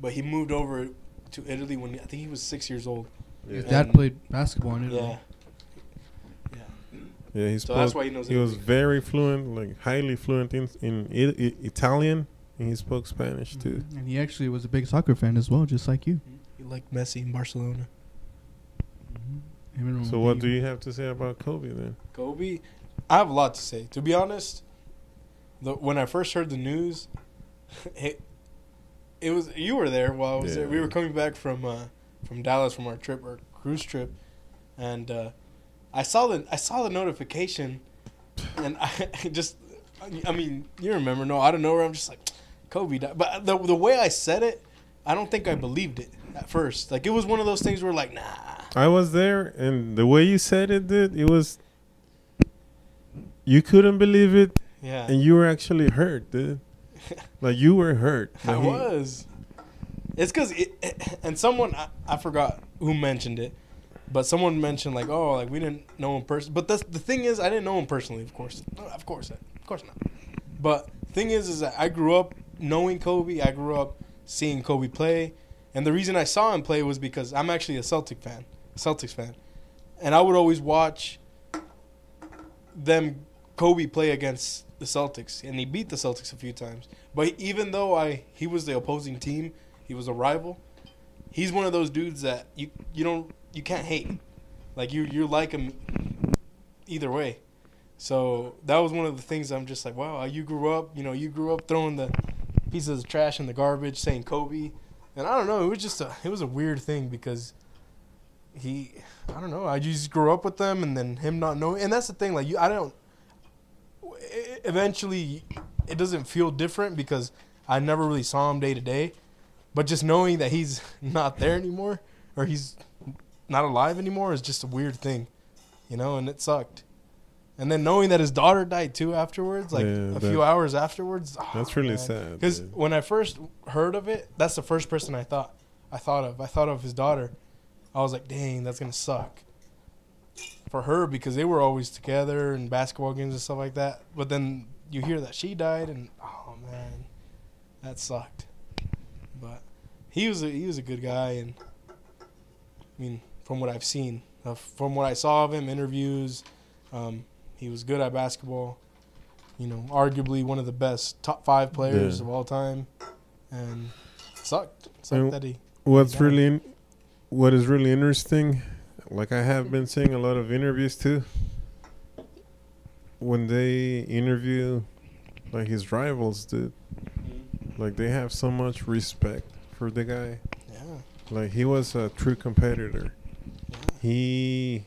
[0.00, 0.88] but he moved over
[1.32, 3.06] to Italy when I think he was six years old.
[3.48, 5.02] His dad played basketball in Italy.
[5.02, 5.18] Yeah.
[6.54, 6.98] Yeah.
[7.34, 8.28] yeah he So that's why he knows.
[8.28, 12.26] he was very fluent, like highly fluent in in I- I- Italian,
[12.58, 13.82] and he spoke Spanish too.
[13.90, 13.98] Mhm.
[13.98, 16.20] And he actually was a big soccer fan as well, just like you.
[16.58, 17.88] He liked Messi in Barcelona.
[19.74, 21.96] Him and So what do you have to say about Kobe then?
[22.12, 22.60] Kobe,
[23.08, 23.86] I have a lot to say.
[23.92, 24.62] To be honest,
[25.62, 27.08] the, when I first heard the news,
[27.96, 28.20] it,
[29.20, 30.68] it was you were there while I was there.
[30.68, 31.84] We were coming back from uh,
[32.26, 34.12] from Dallas from our trip, our cruise trip,
[34.76, 35.30] and uh,
[35.94, 37.80] I saw the I saw the notification,
[38.56, 39.56] and I just,
[40.26, 41.24] I mean, you remember?
[41.24, 42.18] No, I don't know where I'm just like,
[42.72, 43.18] Kobe died.
[43.18, 44.62] But the the way I said it,
[45.04, 46.90] I don't think I believed it at first.
[46.90, 48.22] Like it was one of those things where like, nah.
[48.74, 51.58] I was there, and the way you said it, dude, it was.
[53.44, 55.06] You couldn't believe it, Yeah.
[55.10, 56.60] and you were actually hurt, dude.
[57.42, 58.32] Like you were hurt.
[58.46, 59.26] I he- was.
[60.16, 60.70] It's because it,
[61.22, 63.52] and someone I, I forgot who mentioned it,
[64.10, 66.52] but someone mentioned like, oh, like we didn't know him person.
[66.54, 69.66] But that's the thing is, I didn't know him personally, of course, of course, of
[69.66, 69.96] course not.
[70.60, 73.40] But thing is, is that I grew up knowing Kobe.
[73.40, 75.34] I grew up seeing Kobe play,
[75.74, 78.44] and the reason I saw him play was because I'm actually a Celtic fan,
[78.76, 79.34] Celtics fan,
[80.00, 81.18] and I would always watch
[82.74, 86.88] them Kobe play against the Celtics, and he beat the Celtics a few times.
[87.14, 89.52] But even though I he was the opposing team,
[89.84, 90.58] he was a rival.
[91.30, 94.18] He's one of those dudes that you you don't you can't hate.
[94.76, 95.74] Like you you like him
[96.86, 97.38] either way.
[97.98, 101.04] So that was one of the things I'm just like, wow, you grew up, you
[101.04, 102.10] know, you grew up throwing the
[102.72, 104.72] pieces of trash in the garbage, saying Kobe,
[105.14, 107.52] and I don't know, it was just a it was a weird thing because
[108.54, 108.94] he
[109.28, 111.92] I don't know, I just grew up with them, and then him not knowing, and
[111.92, 112.94] that's the thing, like you, I don't.
[114.64, 115.44] Eventually,
[115.86, 117.30] it doesn't feel different because
[117.68, 119.12] I never really saw him day to day,
[119.74, 122.00] but just knowing that he's not there anymore
[122.36, 122.76] or he's
[123.48, 125.26] not alive anymore is just a weird thing,
[125.88, 126.84] you know, and it sucked.
[127.58, 131.36] And then knowing that his daughter died too afterwards, like Yeah, a few hours afterwards,
[131.54, 132.32] That's really sad.
[132.40, 133.38] because when I first
[133.68, 135.54] heard of it, that's the first person I thought
[135.92, 136.40] I thought of.
[136.40, 137.32] I thought of his daughter.
[137.94, 139.42] I was like, dang, that's gonna suck
[140.70, 144.00] for her because they were always together in basketball games and stuff like that.
[144.16, 147.04] But then you hear that she died, and oh man,
[147.82, 148.46] that sucked.
[149.40, 149.60] but
[150.08, 151.52] he was a, he was a good guy, and
[152.20, 152.24] I
[152.98, 156.42] mean, from what I've seen, uh, from what I saw of him, interviews,
[156.92, 157.24] um,
[157.62, 158.76] he was good at basketball.
[159.56, 162.24] You know, arguably one of the best top five players Yeah.
[162.24, 162.88] of all time,
[163.52, 163.90] and
[164.34, 164.88] sucked.
[165.02, 165.58] Sucked And that he.
[165.84, 166.60] What's really, in,
[167.28, 168.62] what is really interesting,
[169.12, 171.22] like I have been seeing a lot of interviews too.
[173.20, 174.82] When they interview,
[175.52, 176.72] like his rivals, dude,
[177.78, 179.46] like they have so much respect
[179.78, 180.40] for the guy.
[180.72, 180.80] Yeah.
[181.30, 183.12] Like he was a true competitor.
[183.70, 183.78] yeah.
[184.00, 184.84] He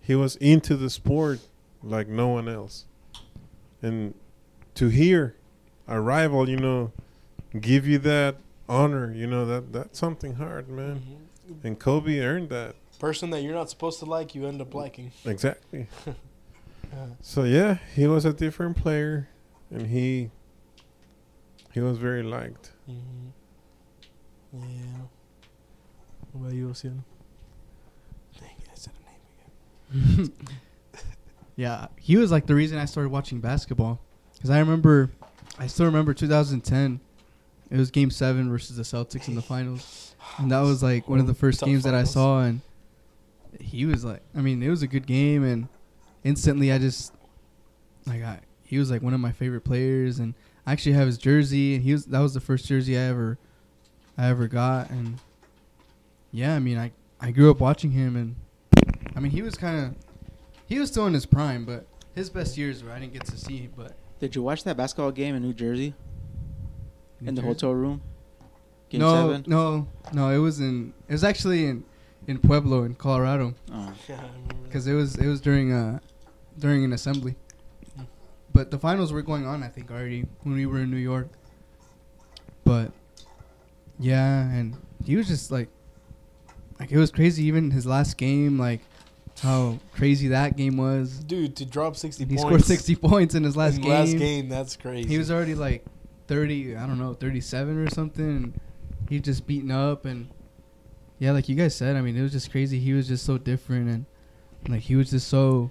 [0.00, 1.38] he was into the sport
[1.82, 2.84] like no one else.
[3.82, 4.14] And
[4.74, 5.36] to hear
[5.88, 6.92] a rival, you know,
[7.60, 8.36] give you that
[8.68, 11.02] honor, you know, that that's something hard, man.
[11.50, 11.64] Mhm.
[11.64, 12.76] And Kobe earned that.
[12.98, 15.12] Person that you're not supposed to like, you end up liking.
[15.24, 15.86] Exactly.
[16.06, 16.12] Yeah.
[17.22, 19.28] So yeah, he was a different player
[19.70, 20.30] and he
[21.72, 22.72] he was very liked.
[22.86, 23.28] Mm-hmm.
[24.60, 25.00] Yeah.
[26.32, 27.02] What about you, Oceano?
[28.38, 30.32] Dang it, I said a name again.
[31.56, 34.00] yeah, he was like the reason I started watching basketball.
[34.34, 35.10] Because I remember,
[35.58, 37.00] I still remember 2010.
[37.70, 41.20] It was Game Seven versus the Celtics in the finals, and that was like one
[41.20, 42.40] of the first games that I saw.
[42.42, 42.60] And
[43.60, 45.68] he was like, I mean, it was a good game, and
[46.22, 47.14] instantly I just
[48.06, 50.34] like I, he was like one of my favorite players, and
[50.66, 53.38] I actually have his jersey, and he was that was the first jersey I ever,
[54.18, 55.18] I ever got, and
[56.30, 58.36] yeah, I mean, I I grew up watching him, and
[59.16, 59.94] I mean, he was kind of
[60.72, 63.36] he was still in his prime, but his best years were I didn't get to
[63.36, 63.68] see.
[63.76, 65.92] But Did you watch that basketball game in New Jersey
[67.24, 68.00] in the hotel room?
[68.88, 69.44] Game no, seven.
[69.46, 70.30] no, no.
[70.30, 70.94] It was in.
[71.08, 71.84] It was actually in
[72.26, 73.92] in Pueblo, in Colorado, Oh.
[74.08, 74.64] Yeah, I remember that.
[74.64, 75.98] because it was it was during uh
[76.58, 77.34] during an assembly.
[78.54, 81.28] But the finals were going on, I think, already when we were in New York.
[82.64, 82.92] But
[83.98, 85.68] yeah, and he was just like,
[86.80, 87.44] like it was crazy.
[87.44, 88.80] Even his last game, like
[89.42, 91.18] how crazy that game was.
[91.18, 92.42] Dude, to drop 60 He points.
[92.42, 93.90] scored sixty points in his last in game.
[93.90, 95.08] Last game, that's crazy.
[95.08, 95.84] He was already like
[96.28, 98.24] 30, I don't know, 37 or something.
[98.24, 98.60] And
[99.08, 100.04] he just beaten up.
[100.04, 100.28] And
[101.18, 102.78] yeah, like you guys said, I mean, it was just crazy.
[102.78, 103.88] He was just so different.
[103.88, 104.06] And
[104.68, 105.70] like he was just so,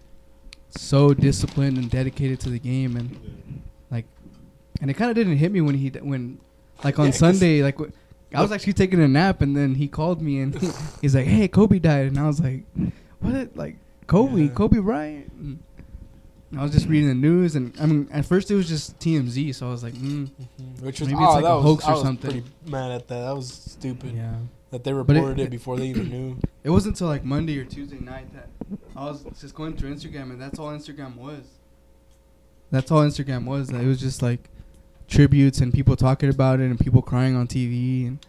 [0.70, 2.98] so disciplined and dedicated to the game.
[2.98, 4.06] And like,
[4.82, 6.40] and it kind of didn't hit me when he, when
[6.84, 7.80] like on Yeah, Sunday, like,
[8.34, 10.56] I was actually taking a nap and then he called me and
[11.02, 12.08] he's like, hey, Kobe died.
[12.08, 12.64] And I was like,
[13.22, 13.56] what?
[13.56, 14.48] Like, Kobe, Yeah.
[14.50, 15.32] Kobe Bryant?
[15.34, 15.60] And
[16.58, 19.54] I was just reading the news, and I mean, at first it was just TMZ,
[19.56, 20.28] so I was like, mm,
[20.60, 20.82] Mhm.
[20.82, 22.32] Which was, Maybe it's oh, like that a was, hoax I or was something.
[22.32, 23.22] pretty mad at that.
[23.22, 24.14] That was stupid.
[24.16, 24.36] yeah.
[24.72, 26.38] That they But it- reported it, before they even knew.
[26.64, 28.48] It wasn't until like Monday or Tuesday night that
[28.96, 31.42] I was just going through Instagram, and that's all Instagram was.
[32.70, 33.70] That's all Instagram was.
[33.72, 34.48] It was just like
[35.08, 38.20] tributes and people talking about it and people crying on TV, and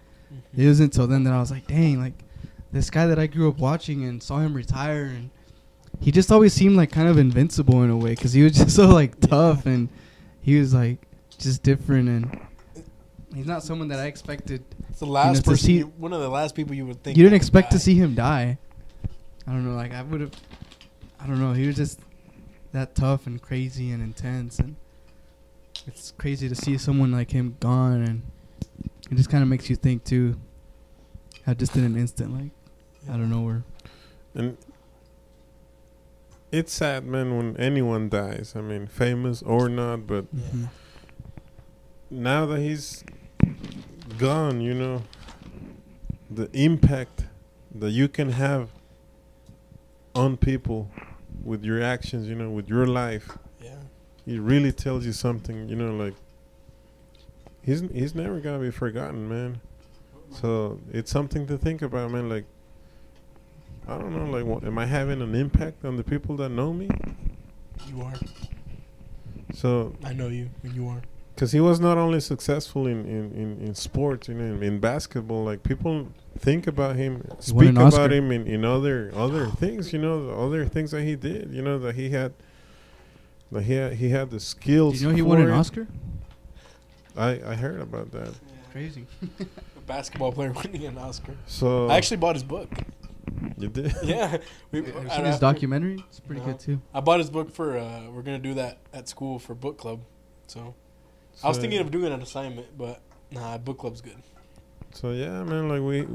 [0.57, 2.15] it wasn't until then that I was like, dang, like
[2.73, 5.31] this guy that I grew up watching and saw him retire, and
[6.01, 8.75] he just always seemed like kind of invincible in a way because he was just
[8.75, 9.89] so like tough and
[10.41, 10.99] he was like
[11.39, 12.41] just different and
[13.35, 14.65] he's not someone that I expected.
[14.89, 17.17] It's the last to person, see- you, one of the last people you would think.
[17.17, 18.59] You didn't expect to see him die.
[19.47, 20.33] I don't know, like I would have.
[21.21, 21.53] I don't know.
[21.53, 22.01] He was just
[22.73, 24.77] that tough and crazy and intense, and
[25.87, 28.23] it's crazy to see someone like him gone, and
[29.11, 30.39] it just kind of makes you think too.
[31.45, 32.51] How just in an instant, like
[33.09, 33.63] I don't know where.
[34.35, 34.57] And
[36.51, 38.55] it's sad, man, when anyone dies.
[38.57, 40.41] I mean, famous or not, but Yeah.
[40.55, 40.69] Mhm.
[42.11, 43.05] now that he's
[44.19, 45.03] gone, you know,
[46.31, 47.25] the impact
[47.75, 48.71] that you can have
[50.15, 50.91] on people
[51.43, 53.77] with your actions, you know, with your life, Yeah.
[54.27, 56.15] it really tells you something, you know, like
[57.63, 59.61] he's he's never gonna be forgotten, man.
[60.31, 62.29] So it's something to think about, man.
[62.29, 62.45] Like
[63.89, 66.73] I don't know, like what, am I having an impact on the people that know
[66.73, 66.89] me?
[67.89, 68.15] You are.
[69.55, 71.03] So I know you, and you are.
[71.35, 74.79] because he was not only successful in, in, in, in sports, you know, in, in
[74.81, 78.13] basketball, like people think about him, won speak about Oscar.
[78.13, 81.61] him in, in other other things, you know, the other things that he did, you
[81.61, 82.33] know, that he had,
[83.51, 84.95] that he had, he had the skills.
[84.95, 85.53] Did you know he won an it.
[85.53, 85.87] Oscar?
[87.17, 88.33] I I heard about that.
[88.71, 89.07] Crazy.
[89.77, 91.35] A basketball player winning an Oscar.
[91.47, 92.69] So I actually bought his book.
[93.59, 93.95] You did.
[94.03, 94.39] Yeah.
[94.71, 96.03] We, Have you seen his after- documentary?
[96.09, 96.53] It's pretty Uh-huh.
[96.53, 96.81] good too.
[96.95, 97.77] I bought his book for.
[97.79, 100.01] Uh, we're gonna do that at school for book club.
[100.47, 100.75] So
[101.43, 103.01] I was So- thinking of doing an assignment, but
[103.31, 104.17] nah, book club's good.
[104.93, 106.07] So yeah, man, like we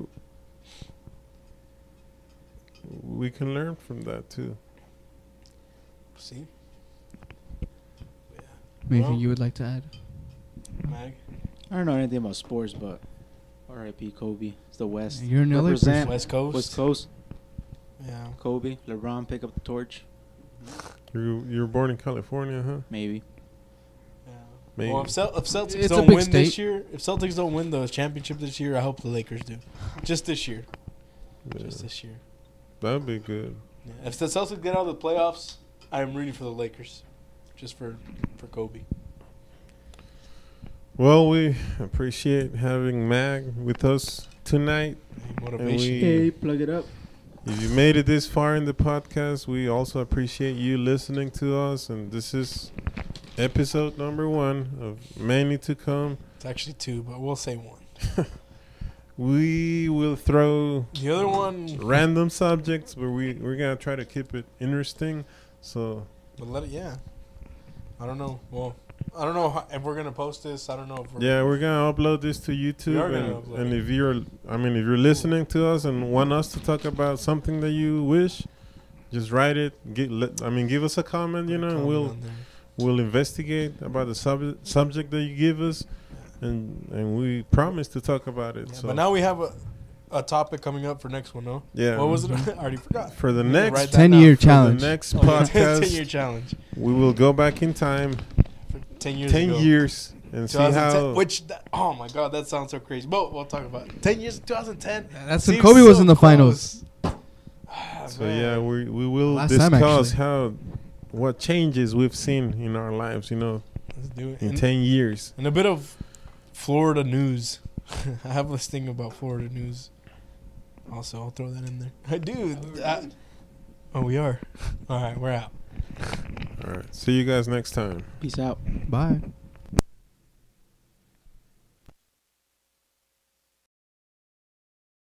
[3.03, 4.57] we can learn from that too.
[6.17, 6.47] See,
[8.89, 9.83] Anything Well- you would like to add?
[10.89, 11.13] Mag.
[11.69, 13.01] I don't know anything about sports, but
[13.69, 14.11] R.I.P.
[14.11, 14.53] Kobe.
[14.69, 15.23] It's the West.
[15.23, 16.07] You're an LA person.
[16.07, 16.55] West Coast.
[16.55, 17.07] West Coast.
[18.05, 18.27] Yeah.
[18.39, 18.77] Kobe.
[18.87, 20.03] LeBron pick up the torch.
[21.13, 22.77] You you were born in California, huh?
[22.89, 23.23] Maybe.
[24.27, 24.33] yeah.
[24.75, 24.91] Maybe.
[24.93, 27.69] Well, if, Cel- if Celtics It's don't big win this year, if Celtics don't win
[27.69, 29.57] the championship this year, I hope the Lakers do.
[30.03, 30.65] Just this year.
[31.55, 32.15] Yeah, Just this year.
[32.81, 33.55] that'd be good.
[33.85, 33.93] Yeah.
[34.05, 35.55] If the Celtics get out of the playoffs,
[35.91, 37.03] I'm rooting for the Lakers,
[37.55, 37.97] just for
[38.37, 38.81] for Kobe.
[40.97, 44.97] Well, we appreciate having Mag with us tonight.
[45.41, 45.77] Motivation.
[45.93, 46.85] we- Hey, plug it up.
[47.45, 51.55] If you made it this far in the podcast, we also appreciate you listening to
[51.57, 51.89] us.
[51.89, 52.71] And this is
[53.37, 56.17] episode number one of many to come.
[56.35, 58.25] It's actually two, but we'll say one.
[59.19, 64.35] We will throw The other one, random subjects, but we we're gonna try to keep
[64.35, 65.25] it interesting.
[65.59, 66.05] So
[66.37, 66.69] but let it.
[66.69, 66.97] Yeah.
[67.99, 68.39] I don't know.
[68.51, 68.75] Well,
[69.15, 70.69] I don't know how, if we're gonna post this.
[70.69, 71.21] I don't know if we're.
[71.21, 72.99] yeah, we're gonna upload this to We YouTube.
[73.01, 76.31] are gonna And, and if you're, I mean, if you're listening to us and want
[76.33, 78.43] us to talk about something that you wish,
[79.11, 79.73] just write it.
[79.93, 81.49] Get, let, I mean, give us a comment.
[81.49, 82.17] You know, and we'll
[82.77, 85.83] we'll investigate about the sub- subject that you give us,
[86.41, 88.67] and and we promise to talk about it.
[88.69, 89.51] Yeah, so but now we have a,
[90.11, 91.63] a topic coming up for next one, no?
[91.73, 92.31] yeah, What was it?
[92.49, 93.13] I already forgot.
[93.13, 94.21] for the next write that 10 down.
[94.21, 94.81] year for challenge.
[94.81, 96.53] the next Oh, podcast, 10 year challenge.
[96.75, 98.15] we will go back in time
[98.97, 99.59] For 10 years ten ago.
[99.59, 101.13] years and see 2010, how.
[101.13, 104.01] which that, oh my god that sounds so crazy but we'll talk about it.
[104.01, 106.83] 10 years 2010 That's when seems Kobe was in the finals.
[107.69, 108.41] Ah, so man.
[108.41, 110.17] yeah, we we will Last discuss actually.
[110.17, 110.53] how
[111.11, 113.29] what changes we've seen in our lives.
[113.31, 113.63] You know,
[113.95, 115.33] let's do it in and, ten years.
[115.37, 115.95] and a bit of
[116.53, 117.59] Florida news
[118.25, 119.89] I have this thing about Florida news
[120.91, 123.09] also I'll throw that in there dude I,
[123.93, 124.39] oh we are
[124.89, 125.51] all right we're out
[126.65, 128.03] All right, see you guys next time.
[128.19, 128.59] Peace out.
[128.89, 129.21] Bye.